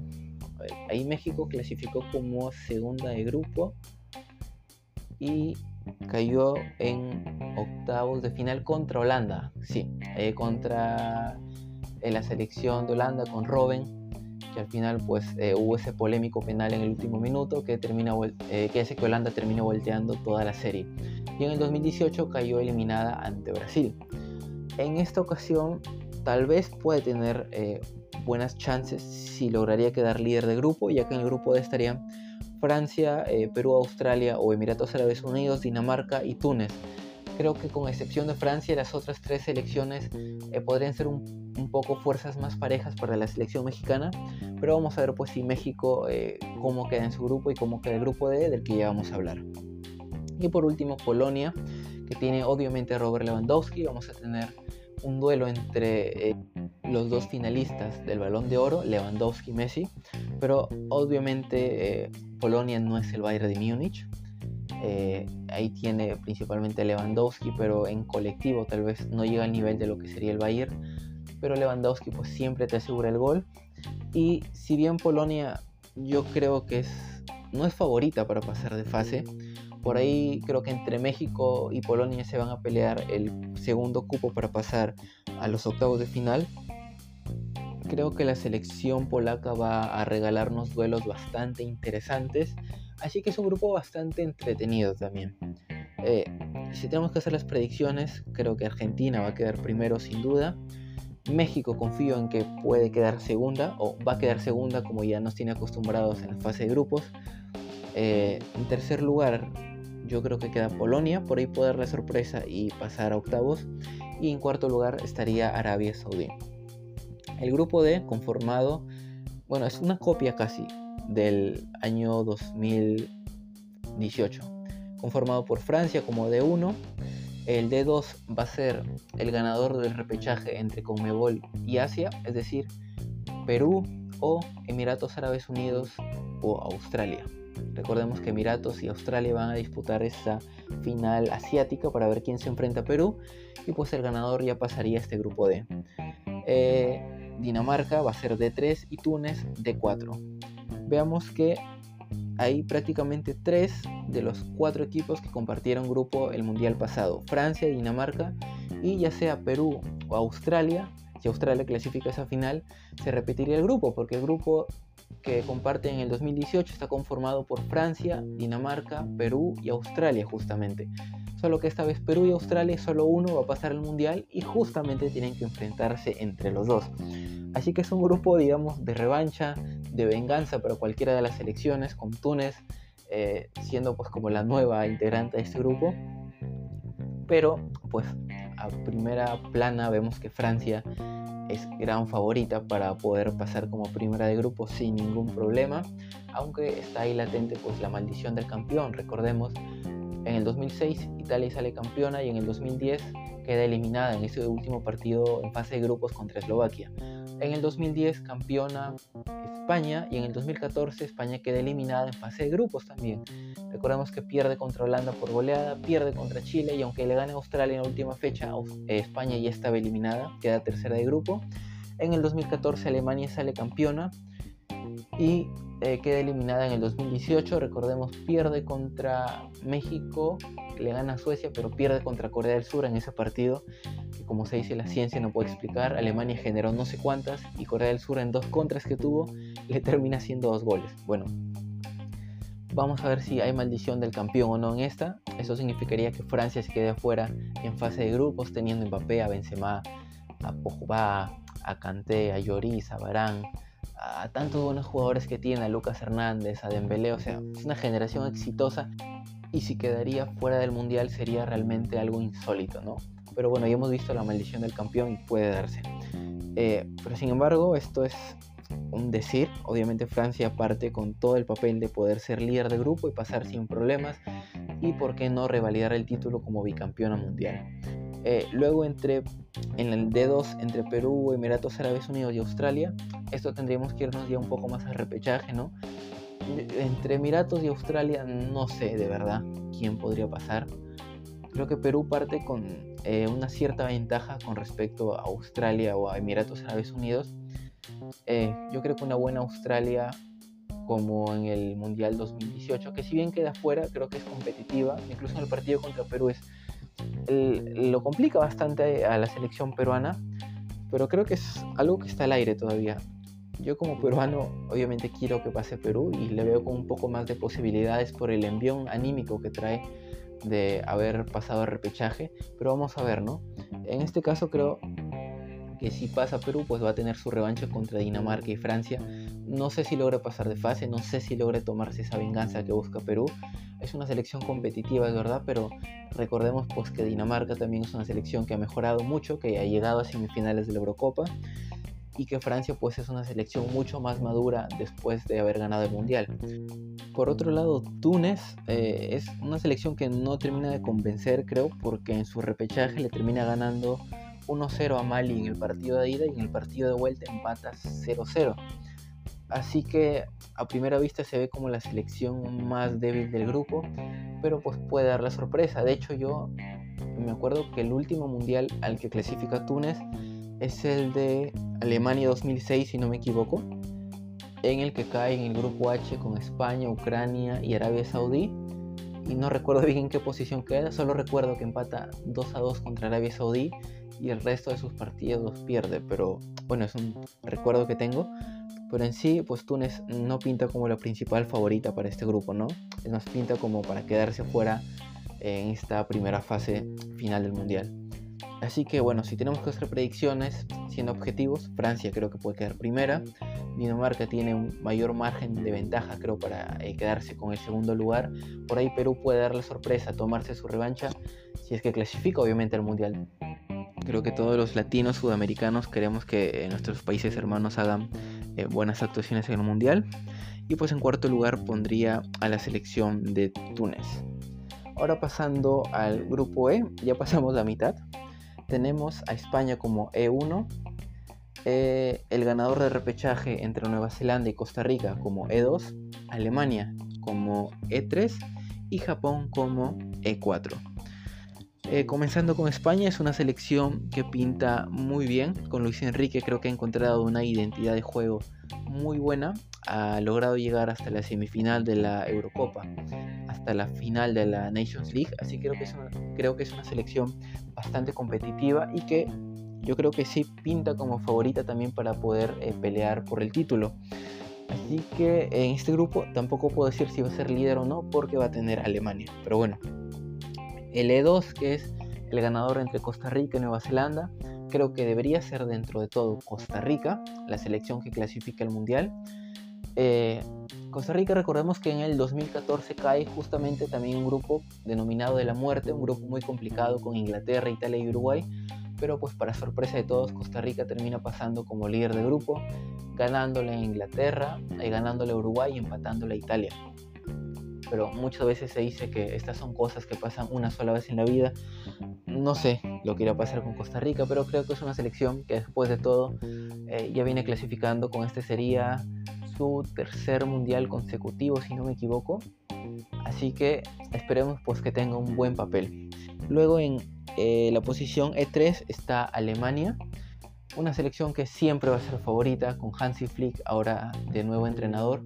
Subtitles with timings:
[0.89, 3.73] Ahí México clasificó como segunda de grupo
[5.17, 5.55] y
[6.07, 7.23] cayó en
[7.57, 9.53] octavos de final contra Holanda.
[9.63, 11.39] Sí, eh, contra
[12.01, 13.99] la selección de Holanda con Robben
[14.53, 18.13] que al final pues eh, hubo ese polémico penal en el último minuto que, termina,
[18.49, 20.85] eh, que hace que Holanda termine volteando toda la serie.
[21.39, 23.95] Y en el 2018 cayó eliminada ante Brasil.
[24.77, 25.81] En esta ocasión
[26.23, 27.81] tal vez puede tener eh,
[28.25, 32.07] buenas chances si lograría quedar líder de grupo, ya que en el grupo D estarían
[32.59, 33.23] Francia,
[33.53, 36.71] Perú, Australia o Emiratos Árabes Unidos, Dinamarca y Túnez.
[37.37, 40.09] Creo que con excepción de Francia, las otras tres selecciones
[40.65, 44.11] podrían ser un poco fuerzas más parejas para la selección mexicana,
[44.59, 47.81] pero vamos a ver pues si México eh, cómo queda en su grupo y cómo
[47.81, 49.43] queda el grupo D del que ya vamos a hablar.
[50.39, 51.53] Y por último Polonia,
[52.07, 54.47] que tiene obviamente a Robert Lewandowski, vamos a tener
[55.03, 56.35] un duelo entre eh,
[56.83, 59.87] los dos finalistas del Balón de Oro, Lewandowski y Messi,
[60.39, 64.07] pero obviamente eh, Polonia no es el Bayern de Múnich.
[64.81, 69.87] Eh, ahí tiene principalmente Lewandowski, pero en colectivo tal vez no llega al nivel de
[69.87, 70.81] lo que sería el Bayern.
[71.41, 73.45] Pero Lewandowski pues siempre te asegura el gol.
[74.13, 75.61] Y si bien Polonia
[75.95, 76.89] yo creo que es,
[77.51, 79.23] no es favorita para pasar de fase,
[79.81, 84.33] por ahí creo que entre México y Polonia se van a pelear el segundo cupo
[84.33, 84.95] para pasar
[85.39, 86.47] a los octavos de final.
[87.87, 92.55] Creo que la selección polaca va a regalarnos duelos bastante interesantes,
[93.01, 95.37] así que es un grupo bastante entretenido también.
[96.03, 96.25] Eh,
[96.73, 100.55] si tenemos que hacer las predicciones, creo que Argentina va a quedar primero sin duda.
[101.31, 105.35] México confío en que puede quedar segunda o va a quedar segunda como ya nos
[105.35, 107.03] tiene acostumbrados en la fase de grupos.
[107.95, 109.49] Eh, en tercer lugar,
[110.05, 113.65] yo creo que queda Polonia, por ahí puede dar la sorpresa y pasar a octavos.
[114.21, 116.27] Y en cuarto lugar estaría Arabia Saudí.
[117.39, 118.85] El grupo D, conformado,
[119.47, 120.67] bueno, es una copia casi
[121.07, 124.41] del año 2018,
[124.99, 126.73] conformado por Francia como D1.
[127.45, 128.03] El D2
[128.37, 128.83] va a ser
[129.17, 132.67] el ganador del repechaje entre Conmebol y Asia, es decir,
[133.45, 133.83] Perú
[134.19, 135.93] o Emiratos Árabes Unidos
[136.41, 137.23] o Australia.
[137.73, 140.39] Recordemos que Emiratos y Australia van a disputar esa
[140.81, 143.17] final asiática para ver quién se enfrenta a Perú
[143.65, 145.65] y pues el ganador ya pasaría a este grupo D.
[146.47, 150.39] Eh, Dinamarca va a ser D3 y Túnez D4.
[150.87, 151.55] Veamos que
[152.37, 158.33] hay prácticamente tres de los cuatro equipos que compartieron grupo el mundial pasado: Francia, Dinamarca
[158.81, 160.89] y ya sea Perú o Australia.
[161.21, 162.63] Si Australia clasifica esa final,
[163.03, 164.67] se repetiría el grupo, porque el grupo
[165.21, 170.87] que comparten en el 2018 está conformado por Francia, Dinamarca, Perú y Australia justamente.
[171.41, 174.41] Solo que esta vez Perú y Australia solo uno va a pasar al mundial y
[174.41, 176.85] justamente tienen que enfrentarse entre los dos.
[177.53, 179.55] Así que es un grupo digamos de revancha,
[179.91, 182.55] de venganza para cualquiera de las selecciones, con Túnez
[183.11, 185.93] eh, siendo pues como la nueva integrante de este grupo.
[187.27, 187.59] Pero
[187.89, 188.05] pues
[188.59, 190.83] a primera plana vemos que Francia
[191.49, 195.81] es gran favorita para poder pasar como primera de grupo sin ningún problema,
[196.33, 198.93] aunque está ahí latente pues la maldición del campeón.
[198.93, 199.53] Recordemos,
[200.25, 203.01] en el 2006 Italia sale campeona y en el 2010
[203.45, 206.91] queda eliminada en ese último partido en fase de grupos contra Eslovaquia.
[207.39, 208.93] En el 2010 campeona
[209.69, 213.23] España y en el 2014 España queda eliminada en fase de grupos también.
[213.71, 217.75] Recordemos que pierde contra Holanda por goleada, pierde contra Chile y aunque le gane Australia
[217.75, 218.51] en la última fecha,
[218.87, 221.41] eh, España ya estaba eliminada, queda tercera de grupo.
[221.99, 224.09] En el 2014 Alemania sale campeona
[225.19, 225.45] y
[225.81, 227.59] eh, queda eliminada en el 2018.
[227.59, 230.37] Recordemos, pierde contra México,
[230.77, 233.63] le gana a Suecia, pero pierde contra Corea del Sur en ese partido.
[234.15, 235.97] Que como se dice, la ciencia no puede explicar.
[235.97, 239.31] Alemania generó no sé cuántas y Corea del Sur en dos contras que tuvo
[239.67, 240.91] le termina haciendo dos goles.
[241.05, 241.25] Bueno,
[242.73, 245.19] vamos a ver si hay maldición del campeón o no en esta.
[245.37, 247.29] Eso significaría que Francia se quede afuera
[247.63, 249.81] en fase de grupos, teniendo Mbappé, a Benzema,
[250.43, 253.43] a Pogba, a Kanté, a Lloris, a Barán
[253.95, 257.75] a tantos buenos jugadores que tiene, a Lucas Hernández, a Dembélé, o sea, es una
[257.75, 258.89] generación exitosa
[259.51, 262.97] y si quedaría fuera del mundial sería realmente algo insólito, ¿no?
[263.35, 265.81] Pero bueno, ya hemos visto la maldición del campeón y puede darse.
[266.55, 268.13] Eh, pero sin embargo, esto es
[268.91, 269.49] un decir.
[269.63, 273.45] Obviamente Francia parte con todo el papel de poder ser líder de grupo y pasar
[273.45, 274.17] sin problemas.
[274.81, 277.67] Y por qué no revalidar el título como bicampeona mundial.
[278.23, 279.23] Eh, luego entre
[279.77, 282.93] en el D2 entre Perú, Emiratos Árabes Unidos y Australia,
[283.31, 285.71] esto tendríamos que irnos ya un poco más al repechaje, ¿no?
[286.77, 289.43] Entre Emiratos y Australia no sé de verdad
[289.77, 290.67] quién podría pasar.
[291.51, 296.17] Creo que Perú parte con eh, una cierta ventaja con respecto a Australia o a
[296.17, 297.33] Emiratos Árabes Unidos.
[298.25, 300.11] Eh, yo creo que una buena Australia
[300.85, 305.35] como en el Mundial 2018, que si bien queda fuera, creo que es competitiva, incluso
[305.35, 306.41] en el partido contra Perú es
[307.29, 310.17] lo complica bastante a la selección peruana,
[310.91, 312.97] pero creo que es algo que está al aire todavía.
[313.59, 317.27] Yo como peruano obviamente quiero que pase Perú y le veo con un poco más
[317.27, 319.83] de posibilidades por el envión anímico que trae
[320.45, 323.41] de haber pasado el repechaje, pero vamos a ver, ¿no?
[323.85, 324.79] En este caso creo
[325.79, 328.99] que si pasa Perú, pues va a tener su revancha contra Dinamarca y Francia.
[329.47, 332.71] No sé si logre pasar de fase, no sé si logre tomarse esa venganza que
[332.71, 333.25] busca Perú.
[333.79, 335.69] Es una selección competitiva, es verdad, pero
[336.11, 340.01] recordemos pues que Dinamarca también es una selección que ha mejorado mucho, que ha llegado
[340.01, 341.23] a semifinales de la Eurocopa
[342.19, 345.91] y que Francia pues es una selección mucho más madura después de haber ganado el
[345.91, 346.27] Mundial.
[347.13, 352.11] Por otro lado, Túnez eh, es una selección que no termina de convencer, creo, porque
[352.11, 353.99] en su repechaje le termina ganando
[354.49, 357.71] 1-0 a Mali en el partido de ida y en el partido de vuelta empata
[357.71, 358.55] 0-0.
[359.49, 363.83] Así que a primera vista se ve como la selección más débil del grupo,
[364.41, 365.83] pero pues puede dar la sorpresa.
[365.83, 366.49] De hecho yo
[367.17, 369.97] me acuerdo que el último mundial al que clasifica Túnez
[370.59, 373.63] es el de Alemania 2006, si no me equivoco,
[374.63, 378.51] en el que cae en el grupo H con España, Ucrania y Arabia Saudí.
[379.27, 382.81] Y no recuerdo bien en qué posición queda, solo recuerdo que empata 2 a 2
[382.81, 383.71] contra Arabia Saudí
[384.19, 388.29] y el resto de sus partidos pierde, pero bueno, es un recuerdo que tengo.
[388.91, 392.67] Pero en sí, pues Túnez no pinta como la principal favorita para este grupo, ¿no?
[393.03, 394.81] Es más, pinta como para quedarse fuera
[395.39, 397.93] en esta primera fase final del Mundial.
[398.61, 402.75] Así que bueno, si tenemos que hacer predicciones, siendo objetivos, Francia creo que puede quedar
[402.75, 403.23] primera.
[403.77, 408.31] Dinamarca tiene un mayor margen de ventaja, creo, para eh, quedarse con el segundo lugar.
[408.67, 411.09] Por ahí Perú puede dar la sorpresa, tomarse su revancha,
[411.63, 413.27] si es que clasifica obviamente al Mundial.
[414.09, 418.09] Creo que todos los latinos sudamericanos queremos que eh, nuestros países hermanos hagan
[418.57, 420.03] eh, buenas actuaciones en el Mundial.
[420.67, 424.07] Y pues en cuarto lugar pondría a la selección de Túnez.
[424.95, 427.93] Ahora pasando al grupo E, ya pasamos la mitad
[428.65, 430.65] tenemos a España como E1,
[431.65, 435.93] eh, el ganador de repechaje entre Nueva Zelanda y Costa Rica como E2,
[436.29, 438.33] Alemania como E3
[438.89, 440.98] y Japón como E4.
[441.91, 445.55] Eh, comenzando con España, es una selección que pinta muy bien.
[445.69, 448.41] Con Luis Enrique creo que ha encontrado una identidad de juego
[448.85, 449.55] muy buena.
[449.87, 452.83] Ha logrado llegar hasta la semifinal de la Eurocopa,
[453.47, 455.31] hasta la final de la Nations League.
[455.39, 457.39] Así que creo que es una, creo que es una selección
[457.73, 459.25] bastante competitiva y que
[459.81, 463.93] yo creo que sí pinta como favorita también para poder eh, pelear por el título.
[464.69, 468.07] Así que en este grupo tampoco puedo decir si va a ser líder o no
[468.11, 469.31] porque va a tener Alemania.
[469.43, 469.79] Pero bueno,
[470.93, 471.93] el E2, que es
[472.31, 474.31] el ganador entre Costa Rica y Nueva Zelanda,
[474.69, 479.11] creo que debería ser dentro de todo Costa Rica, la selección que clasifica el Mundial.
[479.95, 480.41] Eh,
[480.91, 485.53] Costa Rica, recordemos que en el 2014 cae justamente también un grupo denominado de la
[485.53, 488.45] muerte, un grupo muy complicado con Inglaterra, Italia y Uruguay,
[488.99, 492.61] pero pues para sorpresa de todos, Costa Rica termina pasando como líder de grupo,
[493.15, 496.69] ganándole a Inglaterra, y ganándole a Uruguay y empatándole a Italia
[497.89, 501.17] pero muchas veces se dice que estas son cosas que pasan una sola vez en
[501.17, 501.53] la vida.
[502.25, 504.93] No sé lo que irá a pasar con Costa Rica, pero creo que es una
[504.93, 506.37] selección que después de todo
[506.87, 509.03] eh, ya viene clasificando con este sería
[509.57, 512.39] su tercer mundial consecutivo, si no me equivoco.
[513.25, 516.09] Así que esperemos pues que tenga un buen papel.
[516.49, 516.97] Luego en
[517.37, 519.97] eh, la posición E3 está Alemania,
[520.75, 525.23] una selección que siempre va a ser favorita con Hansi Flick ahora de nuevo entrenador.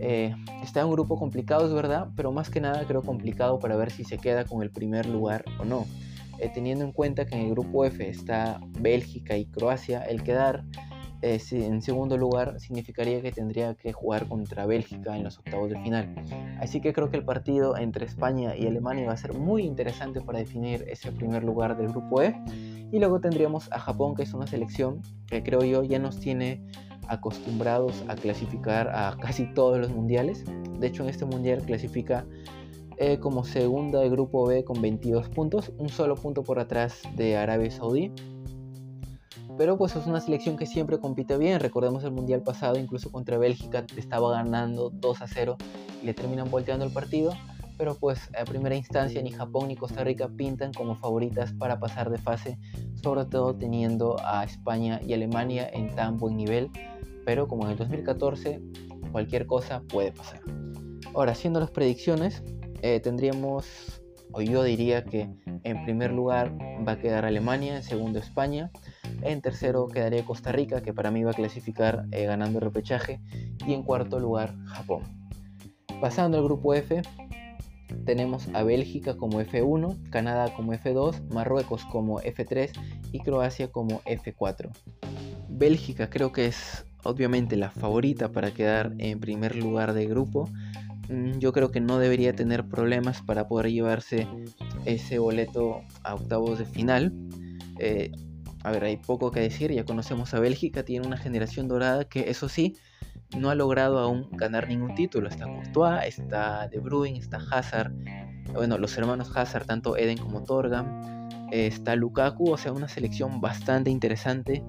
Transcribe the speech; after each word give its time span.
Eh, 0.00 0.34
está 0.62 0.80
en 0.80 0.86
un 0.86 0.92
grupo 0.92 1.18
complicado, 1.18 1.66
es 1.66 1.72
verdad, 1.72 2.08
pero 2.16 2.32
más 2.32 2.50
que 2.50 2.60
nada 2.60 2.84
creo 2.86 3.02
complicado 3.02 3.58
para 3.58 3.76
ver 3.76 3.90
si 3.90 4.04
se 4.04 4.18
queda 4.18 4.44
con 4.44 4.62
el 4.62 4.70
primer 4.70 5.06
lugar 5.06 5.44
o 5.58 5.64
no. 5.64 5.86
Eh, 6.38 6.50
teniendo 6.52 6.84
en 6.84 6.92
cuenta 6.92 7.26
que 7.26 7.36
en 7.36 7.46
el 7.46 7.50
grupo 7.50 7.84
F 7.84 8.08
está 8.08 8.60
Bélgica 8.80 9.36
y 9.36 9.46
Croacia, 9.46 10.02
el 10.02 10.22
quedar 10.22 10.64
eh, 11.26 11.40
en 11.52 11.80
segundo 11.80 12.18
lugar 12.18 12.60
significaría 12.60 13.22
que 13.22 13.32
tendría 13.32 13.74
que 13.74 13.94
jugar 13.94 14.28
contra 14.28 14.66
Bélgica 14.66 15.16
en 15.16 15.24
los 15.24 15.38
octavos 15.38 15.70
de 15.70 15.80
final. 15.80 16.14
Así 16.60 16.82
que 16.82 16.92
creo 16.92 17.10
que 17.10 17.16
el 17.16 17.24
partido 17.24 17.78
entre 17.78 18.04
España 18.04 18.54
y 18.54 18.66
Alemania 18.66 19.06
va 19.06 19.14
a 19.14 19.16
ser 19.16 19.32
muy 19.32 19.62
interesante 19.62 20.20
para 20.20 20.40
definir 20.40 20.84
ese 20.86 21.12
primer 21.12 21.42
lugar 21.42 21.78
del 21.78 21.88
grupo 21.88 22.20
E. 22.20 22.38
Y 22.92 22.98
luego 22.98 23.20
tendríamos 23.20 23.72
a 23.72 23.78
Japón, 23.78 24.14
que 24.14 24.22
es 24.22 24.34
una 24.34 24.46
selección 24.46 25.00
que 25.26 25.42
creo 25.42 25.64
yo 25.64 25.82
ya 25.82 25.98
nos 25.98 26.20
tiene 26.20 26.62
acostumbrados 27.08 28.04
a 28.08 28.14
clasificar 28.14 28.88
a 28.88 29.16
casi 29.20 29.46
todos 29.54 29.78
los 29.78 29.90
mundiales. 29.90 30.44
De 30.78 30.86
hecho, 30.86 31.02
en 31.02 31.08
este 31.08 31.24
mundial 31.24 31.62
clasifica 31.62 32.26
eh, 32.96 33.18
como 33.18 33.44
segunda 33.44 34.00
de 34.00 34.08
grupo 34.08 34.46
B 34.46 34.64
con 34.64 34.80
22 34.80 35.28
puntos, 35.28 35.72
un 35.78 35.88
solo 35.88 36.14
punto 36.14 36.42
por 36.44 36.58
atrás 36.58 37.02
de 37.16 37.36
Arabia 37.36 37.70
Saudí. 37.70 38.12
Pero 39.56 39.78
pues 39.78 39.94
es 39.94 40.06
una 40.06 40.20
selección 40.20 40.56
que 40.56 40.66
siempre 40.66 40.98
compite 40.98 41.36
bien. 41.38 41.60
Recordemos 41.60 42.02
el 42.04 42.10
mundial 42.10 42.42
pasado, 42.42 42.78
incluso 42.78 43.12
contra 43.12 43.38
Bélgica 43.38 43.84
estaba 43.96 44.32
ganando 44.32 44.90
2 44.90 45.22
a 45.22 45.26
0 45.28 45.56
y 46.02 46.06
le 46.06 46.14
terminan 46.14 46.50
volteando 46.50 46.84
el 46.84 46.92
partido. 46.92 47.32
Pero 47.76 47.96
pues 47.96 48.30
a 48.38 48.44
primera 48.44 48.74
instancia 48.74 49.20
ni 49.22 49.30
Japón 49.30 49.68
ni 49.68 49.76
Costa 49.76 50.04
Rica 50.04 50.28
pintan 50.28 50.72
como 50.72 50.94
favoritas 50.94 51.52
para 51.52 51.78
pasar 51.80 52.10
de 52.10 52.18
fase, 52.18 52.58
sobre 53.02 53.24
todo 53.24 53.54
teniendo 53.54 54.16
a 54.24 54.44
España 54.44 55.00
y 55.04 55.12
Alemania 55.12 55.68
en 55.72 55.94
tan 55.94 56.16
buen 56.18 56.36
nivel 56.36 56.70
pero 57.24 57.48
como 57.48 57.64
en 57.64 57.72
el 57.72 57.78
2014 57.78 58.60
cualquier 59.12 59.46
cosa 59.46 59.82
puede 59.88 60.12
pasar. 60.12 60.40
Ahora, 61.14 61.32
haciendo 61.32 61.60
las 61.60 61.70
predicciones, 61.70 62.42
eh, 62.82 63.00
tendríamos, 63.00 64.02
o 64.32 64.42
yo 64.42 64.62
diría 64.62 65.04
que 65.04 65.30
en 65.62 65.84
primer 65.84 66.12
lugar 66.12 66.52
va 66.86 66.92
a 66.92 66.98
quedar 66.98 67.24
Alemania, 67.24 67.76
en 67.76 67.82
segundo 67.82 68.18
España, 68.18 68.70
en 69.22 69.40
tercero 69.40 69.86
quedaría 69.86 70.24
Costa 70.24 70.50
Rica, 70.50 70.82
que 70.82 70.92
para 70.92 71.10
mí 71.10 71.22
va 71.22 71.30
a 71.30 71.34
clasificar 71.34 72.06
eh, 72.10 72.26
ganando 72.26 72.58
el 72.58 72.64
repechaje, 72.64 73.20
y 73.66 73.72
en 73.72 73.82
cuarto 73.84 74.18
lugar 74.18 74.54
Japón. 74.66 75.02
Pasando 76.00 76.36
al 76.36 76.44
grupo 76.44 76.74
F, 76.74 77.00
tenemos 78.04 78.48
a 78.54 78.62
Bélgica 78.62 79.16
como 79.16 79.40
F1, 79.40 80.10
Canadá 80.10 80.52
como 80.54 80.72
F2, 80.72 81.28
Marruecos 81.30 81.84
como 81.86 82.20
F3 82.20 82.70
y 83.12 83.20
Croacia 83.20 83.70
como 83.70 84.00
F4. 84.02 84.70
Bélgica 85.48 86.10
creo 86.10 86.32
que 86.32 86.46
es 86.46 86.84
obviamente 87.04 87.56
la 87.56 87.70
favorita 87.70 88.32
para 88.32 88.52
quedar 88.52 88.92
en 88.98 89.20
primer 89.20 89.56
lugar 89.56 89.92
de 89.92 90.06
grupo, 90.06 90.48
mm, 91.08 91.38
yo 91.38 91.52
creo 91.52 91.70
que 91.70 91.80
no 91.80 91.98
debería 91.98 92.34
tener 92.34 92.66
problemas 92.68 93.22
para 93.22 93.46
poder 93.46 93.70
llevarse 93.70 94.26
ese 94.84 95.18
boleto 95.18 95.82
a 96.02 96.14
octavos 96.14 96.58
de 96.58 96.64
final. 96.64 97.12
Eh, 97.78 98.10
a 98.62 98.70
ver, 98.70 98.84
hay 98.84 98.96
poco 98.96 99.30
que 99.30 99.40
decir, 99.40 99.70
ya 99.72 99.84
conocemos 99.84 100.32
a 100.32 100.40
Bélgica, 100.40 100.84
tiene 100.84 101.06
una 101.06 101.18
generación 101.18 101.68
dorada 101.68 102.06
que 102.06 102.30
eso 102.30 102.48
sí, 102.48 102.76
no 103.36 103.50
ha 103.50 103.54
logrado 103.54 103.98
aún 103.98 104.28
ganar 104.32 104.68
ningún 104.68 104.94
título. 104.94 105.28
Está 105.28 105.46
Courtois, 105.46 106.18
está 106.18 106.68
De 106.68 106.78
Bruyne, 106.78 107.18
está 107.18 107.38
Hazard, 107.50 107.92
bueno, 108.52 108.78
los 108.78 108.96
hermanos 108.96 109.30
Hazard, 109.34 109.66
tanto 109.66 109.96
Eden 109.96 110.18
como 110.18 110.44
Torgam, 110.44 111.28
está 111.50 111.96
Lukaku, 111.96 112.50
o 112.52 112.56
sea, 112.56 112.72
una 112.72 112.88
selección 112.88 113.40
bastante 113.40 113.90
interesante 113.90 114.62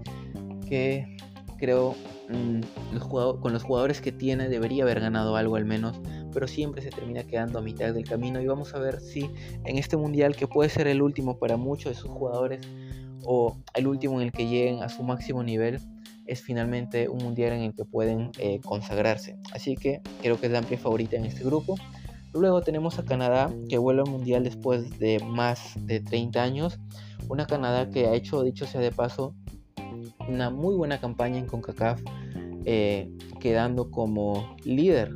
que 0.67 1.17
creo 1.57 1.95
mm, 2.29 2.97
con 3.39 3.53
los 3.53 3.63
jugadores 3.63 4.01
que 4.01 4.11
tiene 4.11 4.49
debería 4.49 4.83
haber 4.83 4.99
ganado 4.99 5.35
algo 5.35 5.55
al 5.55 5.65
menos, 5.65 5.99
pero 6.33 6.47
siempre 6.47 6.81
se 6.81 6.89
termina 6.89 7.23
quedando 7.23 7.59
a 7.59 7.61
mitad 7.61 7.93
del 7.93 8.03
camino. 8.03 8.41
Y 8.41 8.47
vamos 8.47 8.73
a 8.73 8.79
ver 8.79 8.99
si 8.99 9.29
en 9.65 9.77
este 9.77 9.97
mundial 9.97 10.35
que 10.35 10.47
puede 10.47 10.69
ser 10.69 10.87
el 10.87 11.01
último 11.01 11.37
para 11.37 11.57
muchos 11.57 11.95
de 11.95 12.01
sus 12.01 12.09
jugadores 12.09 12.61
o 13.23 13.57
el 13.73 13.87
último 13.87 14.19
en 14.19 14.27
el 14.27 14.31
que 14.31 14.47
lleguen 14.47 14.83
a 14.83 14.89
su 14.89 15.03
máximo 15.03 15.43
nivel 15.43 15.79
es 16.25 16.41
finalmente 16.41 17.09
un 17.09 17.19
mundial 17.19 17.53
en 17.53 17.61
el 17.61 17.73
que 17.73 17.85
pueden 17.85 18.31
eh, 18.39 18.59
consagrarse. 18.63 19.37
Así 19.53 19.75
que 19.75 20.01
creo 20.21 20.39
que 20.39 20.47
es 20.47 20.51
la 20.51 20.59
amplia 20.59 20.77
favorita 20.77 21.15
en 21.15 21.25
este 21.25 21.43
grupo. 21.43 21.75
Luego 22.33 22.61
tenemos 22.61 22.99
a 22.99 23.05
Canadá 23.05 23.53
que 23.69 23.77
vuelve 23.77 24.01
al 24.01 24.09
mundial 24.09 24.43
después 24.43 24.99
de 24.99 25.19
más 25.19 25.73
de 25.85 26.01
30 26.01 26.43
años. 26.43 26.79
Una 27.29 27.45
Canadá 27.45 27.89
que 27.89 28.07
ha 28.07 28.13
hecho, 28.13 28.43
dicho 28.43 28.65
sea 28.65 28.81
de 28.81 28.91
paso, 28.91 29.33
una 30.27 30.49
muy 30.49 30.75
buena 30.75 30.99
campaña 30.99 31.37
en 31.37 31.45
CONCACAF, 31.45 32.01
eh, 32.65 33.09
quedando 33.39 33.89
como 33.89 34.55
líder 34.63 35.13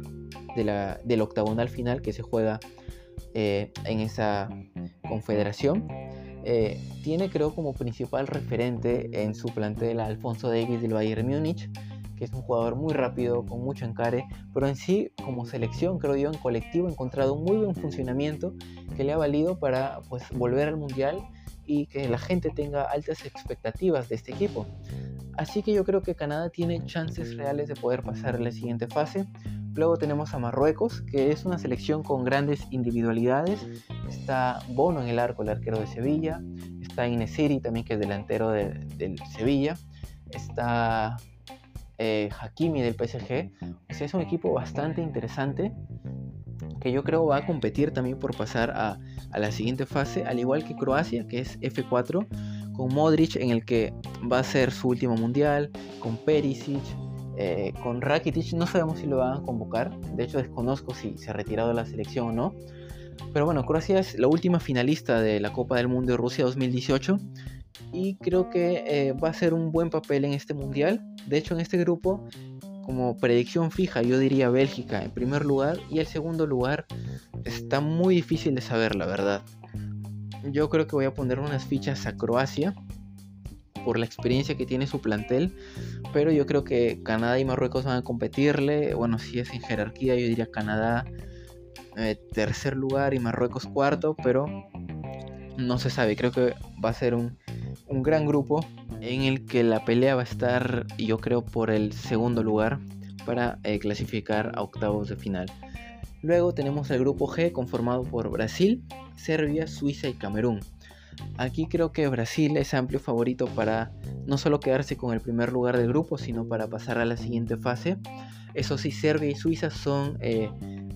de 0.55 0.63
la, 0.63 0.99
del 1.03 1.21
octagonal 1.21 1.69
final 1.69 2.01
que 2.01 2.13
se 2.13 2.21
juega 2.21 2.59
eh, 3.33 3.71
en 3.85 3.99
esa 3.99 4.49
confederación. 5.07 5.87
Eh, 6.43 6.79
tiene 7.03 7.29
creo 7.29 7.53
como 7.53 7.73
principal 7.73 8.27
referente 8.27 9.23
en 9.23 9.35
su 9.35 9.49
plantel 9.49 9.99
a 9.99 10.05
Alfonso 10.05 10.49
Davis 10.49 10.81
del 10.81 10.93
Bayern 10.93 11.27
Múnich, 11.27 11.69
que 12.15 12.25
es 12.25 12.33
un 12.33 12.41
jugador 12.41 12.75
muy 12.75 12.93
rápido, 12.93 13.45
con 13.45 13.63
mucho 13.63 13.85
encare, 13.85 14.25
pero 14.53 14.67
en 14.67 14.75
sí 14.75 15.11
como 15.23 15.45
selección 15.45 15.99
creo 15.99 16.17
yo 16.17 16.29
en 16.29 16.37
colectivo 16.37 16.87
ha 16.87 16.91
encontrado 16.91 17.33
un 17.33 17.45
muy 17.45 17.57
buen 17.57 17.75
funcionamiento 17.75 18.53
que 18.97 19.03
le 19.05 19.13
ha 19.13 19.17
valido 19.17 19.57
para 19.57 20.01
pues 20.09 20.23
volver 20.31 20.67
al 20.67 20.75
mundial 20.75 21.17
y 21.65 21.85
que 21.85 22.09
la 22.09 22.17
gente 22.17 22.49
tenga 22.49 22.83
altas 22.83 23.25
expectativas 23.25 24.09
de 24.09 24.15
este 24.15 24.31
equipo. 24.31 24.65
Así 25.37 25.63
que 25.63 25.71
yo 25.71 25.85
creo 25.85 26.01
que 26.01 26.15
Canadá 26.15 26.49
tiene 26.49 26.83
chances 26.85 27.37
reales 27.37 27.69
de 27.69 27.75
poder 27.75 28.03
pasar 28.03 28.35
a 28.35 28.39
la 28.39 28.51
siguiente 28.51 28.87
fase. 28.87 29.25
Luego 29.79 29.95
tenemos 29.95 30.33
a 30.33 30.39
Marruecos, 30.39 31.03
que 31.03 31.31
es 31.31 31.45
una 31.45 31.57
selección 31.57 32.03
con 32.03 32.25
grandes 32.25 32.67
individualidades. 32.69 33.65
Está 34.09 34.59
Bono 34.67 35.01
en 35.01 35.07
el 35.07 35.19
arco, 35.19 35.41
el 35.41 35.47
arquero 35.47 35.79
de 35.79 35.87
Sevilla. 35.87 36.41
Está 36.81 37.07
Inesiri 37.07 37.61
también, 37.61 37.85
que 37.85 37.93
es 37.93 37.99
delantero 38.01 38.49
del 38.49 39.17
Sevilla. 39.37 39.77
Está 40.31 41.15
eh, 41.97 42.29
Hakimi 42.41 42.81
del 42.81 42.95
PSG. 42.95 43.51
O 43.89 43.93
sea, 43.93 44.05
es 44.05 44.13
un 44.13 44.19
equipo 44.19 44.51
bastante 44.51 45.01
interesante 45.01 45.71
que 46.81 46.91
yo 46.91 47.05
creo 47.05 47.27
va 47.27 47.37
a 47.37 47.45
competir 47.45 47.91
también 47.91 48.19
por 48.19 48.35
pasar 48.35 48.71
a, 48.71 48.99
la 49.33 49.51
siguiente 49.53 49.85
fase, 49.85 50.25
al 50.25 50.39
igual 50.39 50.65
que 50.65 50.75
Croacia, 50.75 51.25
que 51.25 51.39
es 51.39 51.57
F4, 51.61 52.27
con 52.73 52.93
Modric 52.93 53.37
en 53.37 53.51
el 53.51 53.63
que 53.63 53.93
va 54.29 54.39
a 54.39 54.43
ser 54.43 54.71
su 54.71 54.89
último 54.89 55.15
mundial, 55.15 55.71
con 56.01 56.17
Perisic, 56.17 56.83
eh, 57.41 57.71
con 57.81 58.01
Rakitic, 58.01 58.51
no 58.51 58.67
sabemos 58.67 58.99
si 58.99 59.07
lo 59.07 59.19
van 59.19 59.37
a 59.37 59.41
convocar, 59.41 59.97
de 59.97 60.25
hecho 60.25 60.39
desconozco 60.39 60.93
si 60.93 61.17
se 61.17 61.29
ha 61.29 61.33
retirado 61.33 61.69
de 61.69 61.75
la 61.75 61.85
selección 61.85 62.27
o 62.27 62.31
no. 62.33 62.55
Pero 63.31 63.45
bueno, 63.45 63.65
Croacia 63.65 63.97
es 63.99 64.19
la 64.19 64.27
última 64.27 64.59
finalista 64.59 65.21
de 65.21 65.39
la 65.39 65.53
Copa 65.53 65.77
del 65.77 65.87
Mundo 65.87 66.11
de 66.11 66.17
Rusia 66.17 66.43
2018 66.43 67.17
y 67.93 68.15
creo 68.17 68.49
que 68.49 68.83
eh, 68.85 69.13
va 69.13 69.29
a 69.29 69.33
ser 69.33 69.53
un 69.53 69.71
buen 69.71 69.89
papel 69.89 70.25
en 70.25 70.33
este 70.33 70.53
mundial. 70.53 71.01
De 71.27 71.37
hecho, 71.37 71.53
en 71.53 71.61
este 71.61 71.77
grupo 71.77 72.27
como 72.83 73.15
predicción 73.15 73.71
fija, 73.71 74.01
yo 74.01 74.19
diría 74.19 74.49
Bélgica 74.49 75.01
en 75.01 75.11
primer 75.11 75.45
lugar 75.45 75.77
y 75.89 75.99
el 75.99 76.07
segundo 76.07 76.45
lugar 76.45 76.87
está 77.45 77.79
muy 77.79 78.15
difícil 78.15 78.53
de 78.53 78.61
saber, 78.61 78.95
la 78.95 79.05
verdad. 79.05 79.43
Yo 80.43 80.69
creo 80.69 80.87
que 80.87 80.95
voy 80.97 81.05
a 81.05 81.13
poner 81.13 81.39
unas 81.39 81.63
fichas 81.63 82.05
a 82.05 82.17
Croacia 82.17 82.75
por 83.83 83.97
la 83.97 84.05
experiencia 84.05 84.55
que 84.55 84.65
tiene 84.65 84.87
su 84.87 85.01
plantel, 85.01 85.55
pero 86.13 86.31
yo 86.31 86.45
creo 86.45 86.63
que 86.63 87.01
Canadá 87.03 87.39
y 87.39 87.45
Marruecos 87.45 87.85
van 87.85 87.97
a 87.97 88.01
competirle. 88.03 88.93
Bueno, 88.93 89.19
si 89.19 89.39
es 89.39 89.51
en 89.53 89.61
jerarquía, 89.61 90.15
yo 90.15 90.27
diría 90.27 90.49
Canadá 90.51 91.05
eh, 91.97 92.17
tercer 92.33 92.75
lugar 92.75 93.13
y 93.13 93.19
Marruecos 93.19 93.65
cuarto, 93.65 94.15
pero 94.23 94.45
no 95.57 95.77
se 95.79 95.89
sabe. 95.89 96.15
Creo 96.15 96.31
que 96.31 96.53
va 96.83 96.89
a 96.89 96.93
ser 96.93 97.15
un, 97.15 97.37
un 97.87 98.03
gran 98.03 98.25
grupo 98.25 98.65
en 99.01 99.23
el 99.23 99.45
que 99.45 99.63
la 99.63 99.83
pelea 99.85 100.15
va 100.15 100.21
a 100.21 100.25
estar, 100.25 100.85
yo 100.97 101.17
creo, 101.17 101.43
por 101.43 101.71
el 101.71 101.93
segundo 101.93 102.43
lugar 102.43 102.79
para 103.25 103.59
eh, 103.63 103.79
clasificar 103.79 104.53
a 104.55 104.61
octavos 104.61 105.09
de 105.09 105.15
final. 105.15 105.47
Luego 106.21 106.53
tenemos 106.53 106.89
el 106.91 106.99
grupo 106.99 107.27
G 107.27 107.51
conformado 107.51 108.03
por 108.03 108.29
Brasil, 108.29 108.83
Serbia, 109.15 109.67
Suiza 109.67 110.07
y 110.07 110.13
Camerún. 110.13 110.59
Aquí 111.37 111.67
creo 111.67 111.91
que 111.91 112.07
Brasil 112.07 112.57
es 112.57 112.73
amplio 112.73 112.99
favorito 112.99 113.47
para 113.47 113.91
no 114.25 114.37
solo 114.37 114.59
quedarse 114.59 114.97
con 114.97 115.13
el 115.13 115.21
primer 115.21 115.51
lugar 115.51 115.77
del 115.77 115.87
grupo, 115.87 116.17
sino 116.17 116.47
para 116.47 116.67
pasar 116.67 116.97
a 116.97 117.05
la 117.05 117.17
siguiente 117.17 117.57
fase. 117.57 117.97
Eso 118.53 118.77
sí, 118.77 118.91
Serbia 118.91 119.29
y 119.29 119.35
Suiza 119.35 119.69
son 119.69 120.17
eh, 120.21 120.49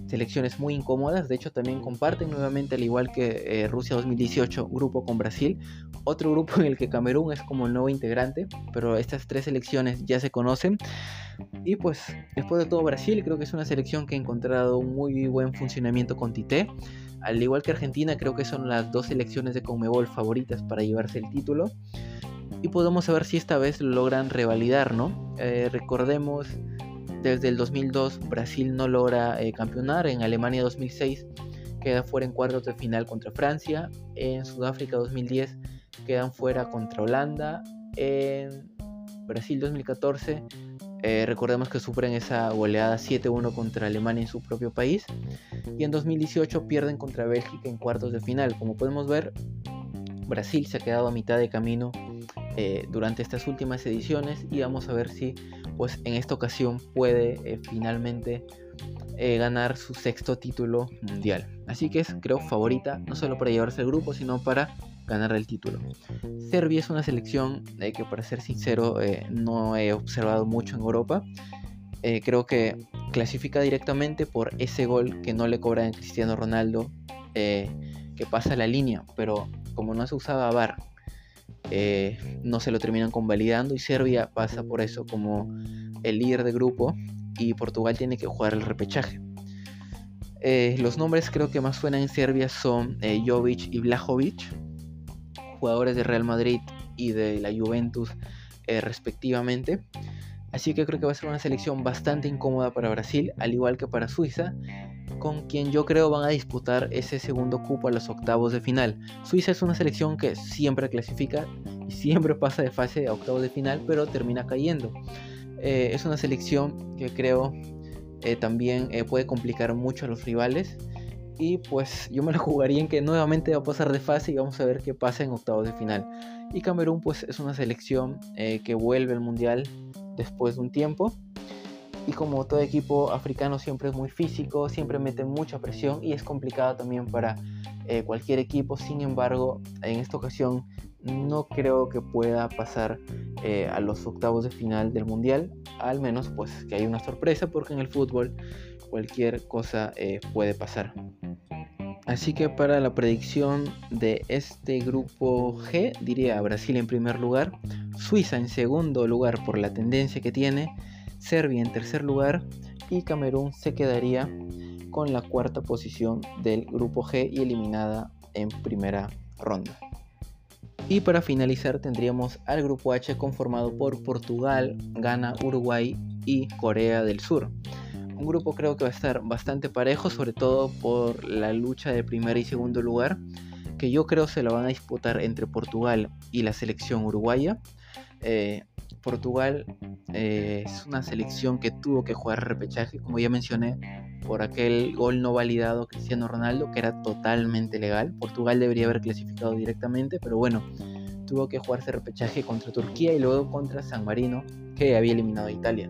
selecciones 0.08 0.60
muy 0.60 0.74
incómodas. 0.74 1.28
De 1.28 1.36
hecho, 1.36 1.52
también 1.52 1.82
comparten 1.82 2.30
nuevamente, 2.30 2.76
al 2.76 2.84
igual 2.84 3.12
que 3.12 3.44
eh, 3.46 3.68
Rusia 3.68 3.96
2018, 3.96 4.68
grupo 4.70 5.06
con 5.06 5.18
Brasil. 5.18 5.60
Otro 6.04 6.32
grupo 6.32 6.56
en 6.62 6.68
el 6.68 6.78
que 6.78 6.90
Camerún 6.90 7.32
es 7.32 7.42
como 7.42 7.68
nuevo 7.68 7.90
integrante, 7.90 8.48
pero 8.74 8.98
estas 8.98 9.28
tres 9.28 9.46
selecciones 9.46 10.04
ya 10.06 10.20
se 10.20 10.32
conocen. 10.32 10.78
Y 11.64 11.76
pues, 11.76 12.16
después 12.36 12.64
de 12.64 12.70
todo, 12.70 12.84
Brasil 12.84 13.24
creo 13.24 13.38
que 13.38 13.44
es 13.44 13.54
una 13.54 13.66
selección 13.66 14.06
que 14.06 14.16
ha 14.16 14.18
encontrado 14.18 14.78
un 14.78 14.96
muy 14.96 15.28
buen 15.28 15.54
funcionamiento 15.54 16.16
con 16.16 16.34
Tite. 16.34 16.68
Al 17.24 17.42
igual 17.42 17.62
que 17.62 17.72
Argentina, 17.72 18.18
creo 18.18 18.36
que 18.36 18.46
son 18.46 18.68
las 18.68 18.92
dos 18.92 19.08
selecciones 19.08 19.54
de 19.54 19.64
Conmebol 19.64 20.08
favoritas 20.08 20.62
para 20.64 20.84
llevarse 20.84 21.20
el 21.20 21.30
título. 21.30 21.72
Y 22.62 22.70
podemos 22.70 23.06
saber 23.06 23.26
si 23.26 23.38
esta 23.38 23.58
vez 23.58 23.82
lo 23.82 23.90
logran 23.90 24.30
revalidar, 24.30 24.94
¿no? 24.94 25.36
Eh, 25.38 25.70
recordemos 25.72 26.48
desde 27.24 27.48
el 27.48 27.58
2002 27.58 28.20
Brasil 28.30 28.76
no 28.76 28.88
logra 28.88 29.42
eh, 29.42 29.54
campeonar, 29.54 30.08
en 30.08 30.22
Alemania 30.22 30.62
2006 30.62 31.26
queda 31.82 32.04
fuera 32.04 32.26
en 32.26 32.34
cuartos 32.34 32.64
de 32.64 32.74
final 32.74 33.06
contra 33.06 33.32
Francia, 33.32 33.90
en 34.16 34.46
Sudáfrica 34.46 34.98
2010 34.98 35.58
quedan 36.06 36.34
fuera 36.34 36.70
contra 36.70 37.04
Holanda, 37.04 37.64
en 37.96 38.70
Brasil 39.26 39.60
2014 39.60 40.44
eh, 41.06 41.26
recordemos 41.26 41.68
que 41.68 41.82
sufren 41.82 42.14
esa 42.14 42.50
goleada 42.52 42.96
7-1 42.96 43.54
contra 43.54 43.88
Alemania 43.88 44.22
en 44.22 44.28
su 44.30 44.42
propio 44.42 44.72
país 44.72 45.06
y 45.78 45.84
en 45.84 45.92
2018 45.92 46.66
pierden 46.70 46.96
contra 46.96 47.26
Bélgica 47.26 47.68
en 47.68 47.78
cuartos 47.78 48.14
de 48.14 48.22
final. 48.22 48.58
Como 48.58 48.78
podemos 48.78 49.06
ver, 49.08 49.34
Brasil 50.28 50.66
se 50.66 50.78
ha 50.78 50.80
quedado 50.80 51.10
a 51.10 51.12
mitad 51.12 51.38
de 51.38 51.50
camino 51.50 51.92
eh, 52.56 52.88
durante 52.90 53.22
estas 53.22 53.48
últimas 53.48 53.86
ediciones 53.86 54.46
y 54.50 54.62
vamos 54.62 54.88
a 54.88 54.94
ver 54.94 55.10
si 55.10 55.36
pues 55.76 56.00
en 56.06 56.14
esta 56.14 56.36
ocasión 56.36 56.80
puede 56.94 57.38
eh, 57.44 57.60
finalmente 57.70 58.46
ganar 59.16 59.78
su 59.78 59.94
sexto 59.94 60.38
título 60.40 60.88
mundial. 61.02 61.48
Así 61.68 61.90
que 61.90 62.00
es, 62.00 62.16
creo, 62.20 62.40
favorita, 62.40 62.98
no 62.98 63.16
solo 63.16 63.38
para 63.38 63.52
llevarse 63.52 63.82
el 63.82 63.88
grupo, 63.88 64.14
sino 64.14 64.42
para 64.42 64.74
ganar 65.06 65.34
el 65.34 65.48
título. 65.48 65.80
Serbia 66.50 66.80
es 66.80 66.90
una 66.90 67.04
selección 67.04 67.64
que, 67.78 68.06
para 68.06 68.24
ser 68.24 68.42
sincero, 68.42 69.02
eh, 69.02 69.26
no 69.30 69.76
he 69.76 69.94
observado 69.94 70.46
mucho 70.46 70.76
en 70.76 70.82
Europa. 70.82 71.24
creo 72.02 72.46
que 72.46 72.78
clasifica 73.12 73.62
directamente 73.62 74.26
por 74.26 74.52
ese 74.60 74.86
gol 74.86 75.22
que 75.22 75.34
no 75.34 75.48
le 75.48 75.60
cobra 75.60 75.86
a 75.86 75.92
Cristiano 75.92 76.36
Ronaldo, 76.36 76.92
que 77.34 78.28
pasa 78.30 78.56
la 78.56 78.68
línea, 78.68 79.04
pero 79.16 79.48
como 79.74 79.94
no 79.94 80.06
se 80.06 80.16
usaba 80.16 80.52
VAR 80.52 80.76
eh, 81.72 82.20
no 82.44 82.60
se 82.60 82.72
lo 82.72 82.80
terminan 82.80 83.12
convalidando 83.12 83.74
y 83.74 83.80
Serbia 83.80 84.30
pasa 84.32 84.64
por 84.64 84.82
eso 84.82 85.06
como 85.06 85.48
el 86.04 86.20
líder 86.20 86.44
de 86.44 86.52
grupo 86.52 86.96
y 87.40 87.54
Portugal 87.54 87.98
tiene 87.98 88.18
que 88.18 88.28
jugar 88.28 88.54
el 88.54 88.62
repechaje. 88.62 89.20
Eh, 90.42 90.76
los 90.80 90.98
nombres 90.98 91.30
creo 91.32 91.50
que 91.50 91.62
más 91.62 91.78
suenan 91.78 92.02
en 92.02 92.10
Serbia 92.10 92.50
son 92.50 92.98
eh, 93.02 93.24
Jovic 93.26 93.74
y 93.74 93.80
Vlahovic, 93.80 94.44
jugadores 95.64 95.96
de 95.96 96.04
Real 96.04 96.26
Madrid 96.26 96.60
y 96.98 97.14
de 97.14 97.40
la 97.40 97.52
Juventus 97.52 98.12
respectivamente. 98.68 99.80
Así 100.52 100.74
que 100.74 100.86
creo 100.86 101.00
que 101.00 101.06
va 101.08 101.14
a 101.14 101.16
ser 101.16 101.30
una 101.30 101.40
selección 101.40 101.84
bastante 101.84 102.28
incómoda 102.28 102.72
para 102.72 102.90
Brasil, 102.90 103.32
al 103.40 103.54
igual 103.54 103.76
que 103.76 103.88
para 103.88 104.08
Suiza, 104.08 104.54
con 105.18 105.48
quien 105.48 105.72
yo 105.72 105.86
creo 105.86 106.10
van 106.10 106.26
a 106.26 106.28
disputar 106.28 106.90
ese 106.92 107.18
segundo 107.18 107.64
cupo 107.64 107.88
a 107.88 107.92
los 107.92 108.10
octavos 108.10 108.54
de 108.54 108.62
final. 108.62 109.00
Suiza 109.24 109.52
es 109.52 109.62
una 109.62 109.74
selección 109.74 110.18
que 110.18 110.36
siempre 110.36 110.90
clasifica 110.90 111.48
y 111.88 111.92
siempre 111.92 112.36
pasa 112.40 112.62
de 112.62 112.70
fase 112.70 113.08
a 113.08 113.14
octavos 113.14 113.42
de 113.42 113.50
final, 113.50 113.82
pero 113.88 114.06
termina 114.06 114.46
cayendo. 114.46 114.94
Eh, 115.60 115.92
es 115.94 116.06
una 116.06 116.18
selección 116.18 116.98
que 116.98 117.10
creo 117.10 117.54
eh, 118.22 118.36
también 118.36 118.90
eh, 118.92 119.06
puede 119.06 119.26
complicar 119.26 119.74
mucho 119.74 120.06
a 120.06 120.08
los 120.10 120.26
rivales. 120.26 120.78
Y 121.38 121.58
pues 121.58 122.10
yo 122.12 122.24
me 122.24 122.32
la 122.32 122.38
jugaría 122.40 122.80
en 122.80 122.88
que 122.88 123.02
nuevamente 123.02 123.52
va 123.52 123.58
a 123.58 123.64
pasar 123.64 123.92
de 123.92 124.00
fase 124.00 124.32
y 124.32 124.36
vamos 124.36 124.60
a 124.60 124.66
ver 124.66 124.82
qué 124.82 124.94
pasa 124.94 125.24
en 125.24 125.32
octavos 125.32 125.66
de 125.66 125.74
final. 125.74 126.08
Y 126.54 126.62
Camerún 126.62 127.02
pues 127.02 127.24
es 127.24 127.40
una 127.40 127.54
selección 127.54 128.20
que 128.36 128.76
vuelve 128.76 129.14
al 129.14 129.22
mundial 129.22 129.64
después 130.16 130.56
de 130.56 130.62
un 130.62 130.72
tiempo 130.72 131.14
y 132.06 132.12
como 132.12 132.46
todo 132.46 132.60
equipo 132.60 133.12
africano 133.12 133.60
siempre 133.60 133.90
es 133.90 133.96
muy 133.96 134.10
físico, 134.10 134.68
siempre 134.68 135.00
mete 135.00 135.24
mucha 135.24 135.60
presión 135.60 136.04
y 136.04 136.12
es 136.14 136.24
complicado 136.24 136.76
también 136.76 137.06
para 137.06 137.36
eh, 137.88 138.04
cualquier 138.04 138.40
equipo. 138.40 138.76
Sin 138.76 139.02
embargo, 139.02 139.62
en 139.82 140.00
esta 140.00 140.18
ocasión 140.18 140.66
no 141.02 141.48
creo 141.48 141.90
que 141.90 142.02
pueda 142.02 142.50
pasar 142.50 143.00
eh, 143.42 143.70
a 143.72 143.80
los 143.80 144.06
octavos 144.06 144.44
de 144.44 144.52
final 144.52 144.94
del 144.94 145.06
mundial. 145.06 145.54
Al 145.80 146.02
menos 146.02 146.30
pues 146.30 146.66
que 146.66 146.76
hay 146.76 146.86
una 146.86 147.00
sorpresa 147.00 147.48
porque 147.48 147.74
en 147.74 147.80
el 147.80 147.88
fútbol 147.88 148.36
cualquier 148.94 149.48
cosa 149.48 149.92
eh, 149.96 150.20
puede 150.34 150.54
pasar. 150.54 150.94
Así 152.06 152.36
que 152.36 152.48
para 152.48 152.80
la 152.80 152.94
predicción 152.94 153.66
de 153.90 154.24
este 154.28 154.78
grupo 154.82 155.58
G, 155.58 155.98
diría 156.00 156.40
Brasil 156.42 156.78
en 156.78 156.86
primer 156.86 157.20
lugar, 157.20 157.54
Suiza 157.98 158.38
en 158.38 158.50
segundo 158.50 159.08
lugar 159.08 159.44
por 159.46 159.58
la 159.58 159.74
tendencia 159.74 160.22
que 160.22 160.32
tiene, 160.32 160.70
Serbia 161.18 161.64
en 161.64 161.72
tercer 161.72 162.04
lugar 162.04 162.44
y 162.92 163.02
Camerún 163.02 163.52
se 163.52 163.74
quedaría 163.74 164.30
con 164.92 165.12
la 165.12 165.24
cuarta 165.24 165.62
posición 165.62 166.22
del 166.44 166.66
grupo 166.66 167.02
G 167.02 167.28
y 167.32 167.42
eliminada 167.42 168.12
en 168.36 168.50
primera 168.50 169.10
ronda. 169.40 169.76
Y 170.88 171.02
para 171.02 171.24
finalizar 171.24 171.80
tendríamos 171.80 172.38
al 172.46 172.62
grupo 172.62 172.94
H 172.94 173.18
conformado 173.18 173.76
por 173.76 174.04
Portugal, 174.04 174.78
Ghana, 174.92 175.34
Uruguay 175.44 175.98
y 176.28 176.48
Corea 176.58 177.04
del 177.04 177.22
Sur. 177.22 177.50
Un 178.16 178.26
grupo 178.26 178.54
creo 178.54 178.76
que 178.76 178.84
va 178.84 178.90
a 178.90 178.94
estar 178.94 179.22
bastante 179.24 179.70
parejo, 179.70 180.10
sobre 180.10 180.34
todo 180.34 180.70
por 180.70 181.24
la 181.24 181.54
lucha 181.54 181.92
de 181.92 182.04
primer 182.04 182.38
y 182.38 182.46
segundo 182.46 182.82
lugar, 182.82 183.18
que 183.78 183.92
yo 183.92 184.06
creo 184.06 184.28
se 184.28 184.44
la 184.44 184.52
van 184.52 184.66
a 184.66 184.70
disputar 184.70 185.22
entre 185.22 185.48
Portugal 185.48 186.10
y 186.32 186.44
la 186.44 186.54
selección 186.54 187.06
uruguaya. 187.06 187.60
Eh, 188.22 188.64
Portugal 189.02 189.66
eh, 190.14 190.64
es 190.66 190.86
una 190.86 191.04
selección 191.04 191.60
que 191.60 191.72
tuvo 191.72 192.04
que 192.04 192.14
jugar 192.14 192.48
repechaje, 192.48 193.00
como 193.00 193.20
ya 193.20 193.30
mencioné, 193.30 193.78
por 194.26 194.42
aquel 194.42 194.96
gol 194.96 195.22
no 195.22 195.34
validado 195.34 195.88
Cristiano 195.88 196.28
Ronaldo, 196.28 196.72
que 196.72 196.80
era 196.80 197.02
totalmente 197.02 197.80
legal. 197.80 198.14
Portugal 198.20 198.60
debería 198.60 198.86
haber 198.86 199.02
clasificado 199.02 199.54
directamente, 199.56 200.20
pero 200.22 200.38
bueno, 200.38 200.64
tuvo 201.28 201.50
que 201.50 201.60
jugarse 201.60 201.92
repechaje 201.92 202.44
contra 202.44 202.72
Turquía 202.72 203.14
y 203.14 203.20
luego 203.20 203.52
contra 203.52 203.84
San 203.84 204.06
Marino, 204.06 204.44
que 204.76 204.96
había 204.96 205.12
eliminado 205.12 205.48
a 205.48 205.52
Italia. 205.52 205.90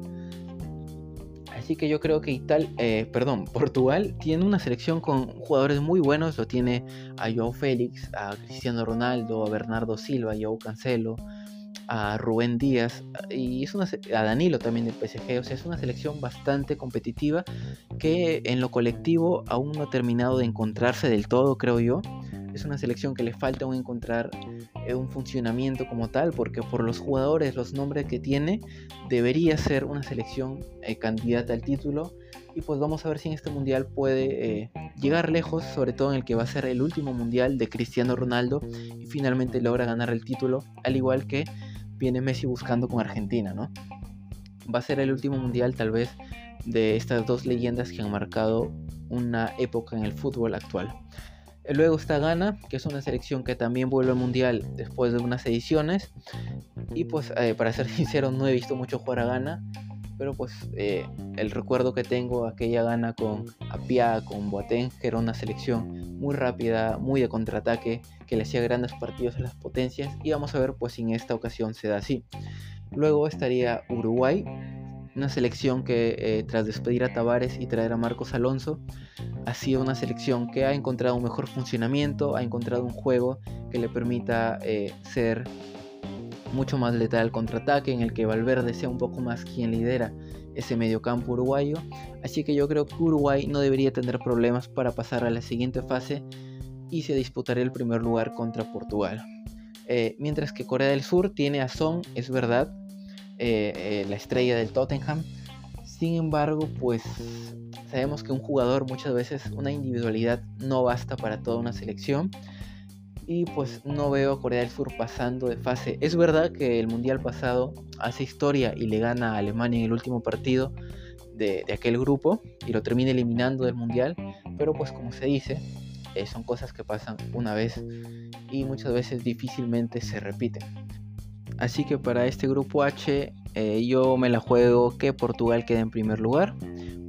Así 1.64 1.78
que 1.78 1.88
yo 1.88 2.02
creo 2.02 2.20
que 2.20 2.32
Italia, 2.32 2.70
eh, 2.78 3.10
perdón, 3.14 3.46
Portugal 3.54 4.16
tiene 4.20 4.44
una 4.44 4.60
selección 4.60 5.00
con 5.00 5.28
jugadores 5.28 5.80
muy 5.80 6.02
buenos. 6.02 6.38
Lo 6.38 6.46
tiene 6.46 6.84
a 7.18 7.32
Joao 7.34 7.54
Félix, 7.54 8.10
a 8.14 8.36
Cristiano 8.36 8.84
Ronaldo, 8.84 9.46
a 9.46 9.50
Bernardo 9.50 9.98
Silva, 9.98 10.34
a 10.34 10.36
Joao 10.36 10.60
Cancelo, 10.60 11.16
a 11.88 12.18
Rubén 12.18 12.58
Díaz 12.58 13.04
y 13.30 13.64
es 13.64 13.76
a 13.76 14.24
Danilo 14.24 14.60
también 14.60 14.86
del 14.86 14.96
PSG. 14.96 15.40
O 15.40 15.44
sea, 15.44 15.56
es 15.56 15.66
una 15.66 15.78
selección 15.78 16.20
bastante 16.20 16.76
competitiva 16.76 17.46
que 17.98 18.42
en 18.44 18.60
lo 18.60 18.70
colectivo 18.70 19.46
aún 19.48 19.72
no 19.72 19.84
ha 19.84 19.90
terminado 19.90 20.40
de 20.40 20.46
encontrarse 20.46 21.10
del 21.10 21.30
todo, 21.30 21.58
creo 21.58 21.80
yo. 21.80 22.02
Es 22.54 22.66
una 22.66 22.78
selección 22.78 23.14
que 23.14 23.24
le 23.24 23.34
falta 23.34 23.66
aún 23.66 23.76
encontrar 23.76 24.30
eh, 24.88 24.94
un 24.94 25.10
funcionamiento 25.10 25.88
como 25.88 26.10
tal, 26.10 26.32
porque 26.32 26.62
por 26.62 26.84
los 26.84 27.00
jugadores, 27.00 27.56
los 27.56 27.74
nombres 27.74 28.06
que 28.06 28.20
tiene, 28.20 28.62
debería 29.10 29.58
ser 29.58 29.86
una 29.86 30.04
selección 30.04 30.60
eh, 30.82 30.98
candidata 30.98 31.54
al 31.54 31.62
título. 31.62 32.14
Y 32.56 32.62
pues 32.62 32.80
vamos 32.80 33.06
a 33.06 33.10
ver 33.10 33.18
si 33.18 33.30
en 33.30 33.34
este 33.34 33.50
mundial 33.50 33.88
puede 33.88 34.62
eh, 34.62 34.72
llegar 35.02 35.32
lejos, 35.32 35.64
sobre 35.64 35.94
todo 35.94 36.12
en 36.12 36.18
el 36.18 36.26
que 36.26 36.36
va 36.36 36.44
a 36.44 36.48
ser 36.48 36.66
el 36.66 36.82
último 36.82 37.14
mundial 37.14 37.58
de 37.58 37.68
Cristiano 37.68 38.16
Ronaldo 38.16 38.62
y 39.00 39.08
finalmente 39.08 39.60
logra 39.60 39.86
ganar 39.86 40.12
el 40.12 40.24
título, 40.24 40.64
al 40.84 40.96
igual 40.96 41.26
que 41.26 41.46
viene 41.98 42.22
Messi 42.22 42.46
buscando 42.46 42.88
con 42.88 43.00
Argentina, 43.00 43.54
¿no? 43.54 43.72
Va 44.74 44.80
a 44.80 44.82
ser 44.84 45.00
el 45.00 45.12
último 45.12 45.38
mundial 45.38 45.74
tal 45.74 45.90
vez 45.90 46.10
de 46.66 46.96
estas 46.96 47.26
dos 47.26 47.46
leyendas 47.46 47.92
que 47.92 48.02
han 48.02 48.12
marcado 48.12 48.72
una 49.10 49.54
época 49.58 49.98
en 49.98 50.06
el 50.06 50.14
fútbol 50.14 50.56
actual. 50.56 50.94
Luego 51.70 51.96
está 51.96 52.20
Ghana, 52.20 52.60
que 52.70 52.76
es 52.76 52.86
una 52.86 53.02
selección 53.02 53.44
que 53.44 53.56
también 53.56 53.90
vuelve 53.90 54.12
al 54.12 54.18
mundial 54.18 54.66
después 54.76 55.14
de 55.14 55.20
unas 55.20 55.46
ediciones. 55.46 56.12
Y 56.94 57.06
pues, 57.06 57.32
eh, 57.38 57.56
para 57.56 57.72
ser 57.72 57.88
sincero, 57.90 58.32
no 58.32 58.48
he 58.48 58.54
visto 58.54 58.76
mucho 58.76 59.00
jugar 59.00 59.20
a 59.20 59.26
Ghana. 59.26 59.64
Pero 60.18 60.34
pues, 60.34 60.54
eh, 60.76 61.08
el 61.38 61.52
recuerdo 61.52 61.94
que 61.94 62.04
tengo, 62.04 62.46
aquella 62.46 62.84
Ghana 62.84 63.14
con 63.14 63.46
Apia, 63.70 64.24
con 64.26 64.52
Boateng, 64.52 64.90
que 65.02 65.08
era 65.08 65.18
una 65.18 65.34
selección 65.34 66.20
muy 66.20 66.36
rápida, 66.36 66.98
muy 66.98 67.20
de 67.20 67.30
contraataque, 67.30 68.02
que 68.28 68.36
le 68.36 68.44
hacía 68.44 68.62
grandes 68.62 68.94
partidos 68.94 69.38
a 69.38 69.40
las 69.40 69.56
potencias. 69.56 70.14
Y 70.24 70.32
vamos 70.32 70.54
a 70.56 70.60
ver, 70.60 70.74
pues, 70.74 70.94
si 70.94 71.02
en 71.02 71.12
esta 71.12 71.34
ocasión 71.34 71.74
se 71.74 71.88
da 71.88 71.98
así. 71.98 72.26
Luego 72.92 73.28
estaría 73.28 73.84
Uruguay, 73.90 74.46
una 75.16 75.30
selección 75.30 75.84
que 75.84 76.16
eh, 76.18 76.44
tras 76.44 76.66
despedir 76.66 77.04
a 77.04 77.14
Tavares 77.14 77.58
y 77.60 77.68
traer 77.68 77.94
a 77.94 77.98
Marcos 77.98 78.34
Alonso, 78.34 78.80
ha 79.46 79.54
sido 79.54 79.82
una 79.82 79.96
selección 79.96 80.50
que 80.50 80.66
ha 80.66 80.74
encontrado 80.74 81.16
un 81.16 81.24
mejor 81.24 81.48
funcionamiento, 81.48 82.36
ha 82.36 82.44
encontrado 82.44 82.84
un 82.84 82.92
juego 82.92 83.40
que 83.72 83.80
le 83.80 83.90
permita 83.90 84.60
eh, 84.64 84.94
ser 85.04 85.44
mucho 86.54 86.78
más 86.78 86.94
letal 86.94 87.22
al 87.22 87.32
contraataque, 87.32 87.92
en 87.92 88.02
el 88.02 88.14
que 88.14 88.26
Valverde 88.26 88.74
sea 88.74 88.90
un 88.90 88.98
poco 88.98 89.22
más 89.22 89.44
quien 89.44 89.72
lidera 89.72 90.14
ese 90.56 90.78
mediocampo 90.78 91.34
uruguayo. 91.34 91.76
Así 92.24 92.44
que 92.44 92.56
yo 92.56 92.68
creo 92.68 92.86
que 92.86 92.96
Uruguay 92.96 93.48
no 93.48 93.60
debería 93.60 93.92
tener 93.92 94.20
problemas 94.20 94.68
para 94.68 94.92
pasar 94.92 95.26
a 95.26 95.30
la 95.30 95.42
siguiente 95.42 95.82
fase 95.82 96.24
y 96.90 97.04
se 97.04 97.16
disputará 97.16 97.62
el 97.62 97.72
primer 97.72 98.02
lugar 98.02 98.34
contra 98.36 98.72
Portugal. 98.72 99.24
Eh, 99.88 100.16
mientras 100.20 100.54
que 100.54 100.66
Corea 100.66 100.88
del 100.88 101.02
Sur 101.02 101.34
tiene 101.34 101.62
a 101.62 101.68
Son, 101.68 102.02
es 102.16 102.30
verdad, 102.30 102.74
eh, 103.40 103.74
eh, 103.76 104.06
la 104.10 104.16
estrella 104.16 104.56
del 104.56 104.72
Tottenham. 104.72 105.24
Sin 105.86 106.16
embargo, 106.16 106.70
pues 106.80 107.04
sabemos 107.90 108.24
que 108.24 108.32
un 108.32 108.40
jugador 108.40 108.88
muchas 108.90 109.14
veces 109.14 109.46
una 109.56 109.72
individualidad 109.72 110.44
no 110.60 110.84
basta 110.84 111.16
para 111.16 111.42
toda 111.42 111.58
una 111.58 111.74
selección. 111.74 112.32
Y 113.26 113.46
pues 113.46 113.86
no 113.86 114.10
veo 114.10 114.34
a 114.34 114.42
Corea 114.42 114.60
del 114.60 114.70
Sur 114.70 114.92
pasando 114.98 115.48
de 115.48 115.56
fase. 115.56 115.98
Es 116.02 116.16
verdad 116.16 116.52
que 116.52 116.80
el 116.80 116.88
Mundial 116.88 117.22
pasado 117.22 117.74
hace 118.00 118.24
historia 118.24 118.74
y 118.76 118.88
le 118.88 119.00
gana 119.00 119.36
a 119.36 119.38
Alemania 119.38 119.80
en 119.80 119.86
el 119.86 119.94
último 119.94 120.22
partido 120.22 120.74
de, 121.34 121.64
aquel 121.74 121.98
grupo 121.98 122.42
y 122.68 122.74
lo 122.74 122.84
termina 122.84 123.12
eliminando 123.12 123.64
del 123.64 123.76
Mundial. 123.76 124.16
Pero 124.58 124.74
pues 124.74 124.92
como 124.92 125.14
se 125.14 125.26
dice, 125.26 125.60
eh, 126.16 126.26
son 126.26 126.44
cosas 126.44 126.74
que 126.74 126.84
pasan 126.84 127.16
una 127.34 127.54
vez 127.54 127.82
y 128.52 128.66
muchas 128.66 128.94
veces 128.94 129.24
difícilmente 129.24 130.02
se 130.02 130.20
repiten. 130.20 130.64
Así 131.58 131.86
que 131.86 131.98
para 131.98 132.26
este 132.26 132.48
grupo 132.48 132.84
H 132.84 133.34
eh, 133.56 133.86
yo 133.86 134.18
me 134.18 134.30
la 134.30 134.40
juego 134.40 134.98
que 134.98 135.14
Portugal 135.14 135.66
quede 135.66 135.80
en 135.80 135.92
primer 135.92 136.20
lugar, 136.20 136.56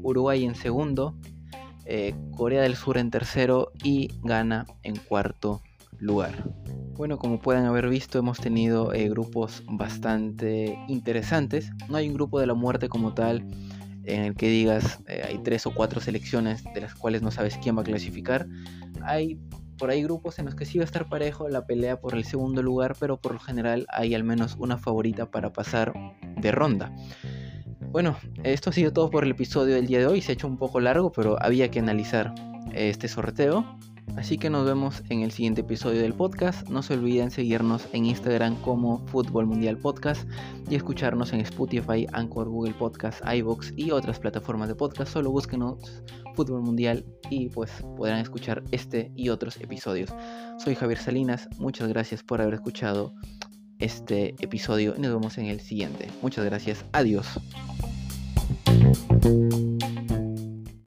Uruguay 0.03 0.45
en 0.45 0.55
segundo, 0.55 1.15
eh, 1.87 2.15
Corea 2.37 2.63
del 2.63 2.77
Sur 2.77 2.99
en 2.99 3.11
tercero 3.11 3.73
y 3.83 4.09
Ghana 4.23 4.67
en 4.83 4.97
cuarto 4.97 5.63
lugar. 5.99 6.45
Bueno, 6.97 7.19
como 7.19 7.41
pueden 7.41 7.65
haber 7.65 7.89
visto, 7.89 8.19
hemos 8.19 8.39
tenido 8.39 8.93
eh, 8.93 9.09
grupos 9.09 9.65
bastante 9.67 10.79
interesantes. 10.89 11.71
No 11.89 11.97
hay 11.97 12.09
un 12.09 12.15
grupo 12.15 12.39
de 12.39 12.47
la 12.47 12.55
muerte 12.55 12.89
como 12.89 13.15
tal 13.15 13.45
en 14.05 14.23
el 14.23 14.35
que 14.35 14.49
digas 14.49 15.01
hay 15.07 15.39
tres 15.39 15.67
o 15.67 15.75
cuatro 15.75 15.99
selecciones 15.99 16.63
de 16.75 16.83
las 16.83 16.95
cuales 16.95 17.23
no 17.23 17.31
sabes 17.31 17.57
quién 17.57 17.77
va 17.77 17.81
a 17.81 17.85
clasificar. 17.85 18.47
Hay 19.03 19.41
por 19.79 19.91
ahí 19.91 20.03
grupos 20.03 20.39
en 20.39 20.47
los 20.47 20.55
que 20.55 20.65
sí 20.65 20.79
va 20.79 20.85
a 20.85 20.87
estar 20.87 21.09
parejo 21.09 21.49
la 21.49 21.67
pelea 21.67 22.01
por 22.01 22.15
el 22.15 22.25
segundo 22.25 22.63
lugar, 22.63 22.97
pero 22.99 23.21
por 23.21 23.33
lo 23.33 23.41
general 23.41 23.87
hay 23.89 24.15
al 24.15 24.25
menos 24.25 24.57
una 24.59 24.79
favorita 24.79 25.31
para 25.31 25.53
pasar 25.53 25.93
de 26.37 26.53
ronda. 26.53 26.93
Bueno, 27.91 28.17
esto 28.43 28.71
ha 28.71 28.73
sido 28.73 28.93
todo 28.93 29.09
por 29.11 29.25
el 29.25 29.31
episodio 29.31 29.77
del 29.77 29.87
día 29.87 30.01
de 30.01 30.07
hoy. 30.07 30.21
Se 30.21 30.33
ha 30.33 30.35
hecho 30.35 30.49
un 30.49 30.57
poco 30.57 30.81
largo, 30.81 31.13
pero 31.13 31.41
había 31.41 31.71
que 31.71 31.79
analizar 31.79 32.35
este 32.73 33.07
sorteo. 33.07 33.79
Así 34.17 34.39
que 34.39 34.49
nos 34.49 34.65
vemos 34.65 35.03
en 35.09 35.23
el 35.23 35.33
siguiente 35.33 35.63
episodio 35.63 36.01
del 36.01 36.15
podcast. 36.15 36.69
No 36.69 36.83
se 36.83 36.95
olviden 36.95 37.31
seguirnos 37.31 37.89
en 37.93 38.07
Instagram 38.07 38.57
como 38.63 39.05
Fútbol 39.09 39.47
Mundial 39.47 39.77
Podcast 39.79 40.29
y 40.71 40.77
escucharnos 40.77 41.33
en 41.33 41.41
Spotify, 41.41 42.07
Anchor, 42.13 42.49
Google 42.49 42.75
Podcast, 42.75 43.21
iBox 43.27 43.73
y 43.77 43.91
otras 43.91 44.21
plataformas 44.21 44.69
de 44.69 44.77
podcast. 44.77 45.13
Solo 45.13 45.31
búsquenos 45.31 46.03
Fútbol 46.35 46.63
Mundial 46.63 47.05
y 47.31 47.49
pues 47.49 47.71
podrán 47.97 48.21
escuchar 48.21 48.63
este 48.71 49.11
y 49.17 49.29
otros 49.31 49.57
episodios. 49.61 50.11
Soy 50.59 50.75
Javier 50.75 50.99
Salinas, 50.99 51.49
muchas 51.59 51.89
gracias 51.89 52.23
por 52.23 52.41
haber 52.41 52.55
escuchado 52.55 53.15
este 53.79 54.35
episodio 54.41 54.95
y 54.97 55.01
nos 55.01 55.13
vemos 55.13 55.39
en 55.39 55.47
el 55.47 55.61
siguiente. 55.61 56.09
Muchas 56.23 56.45
gracias, 56.45 56.85
adiós. 56.93 57.27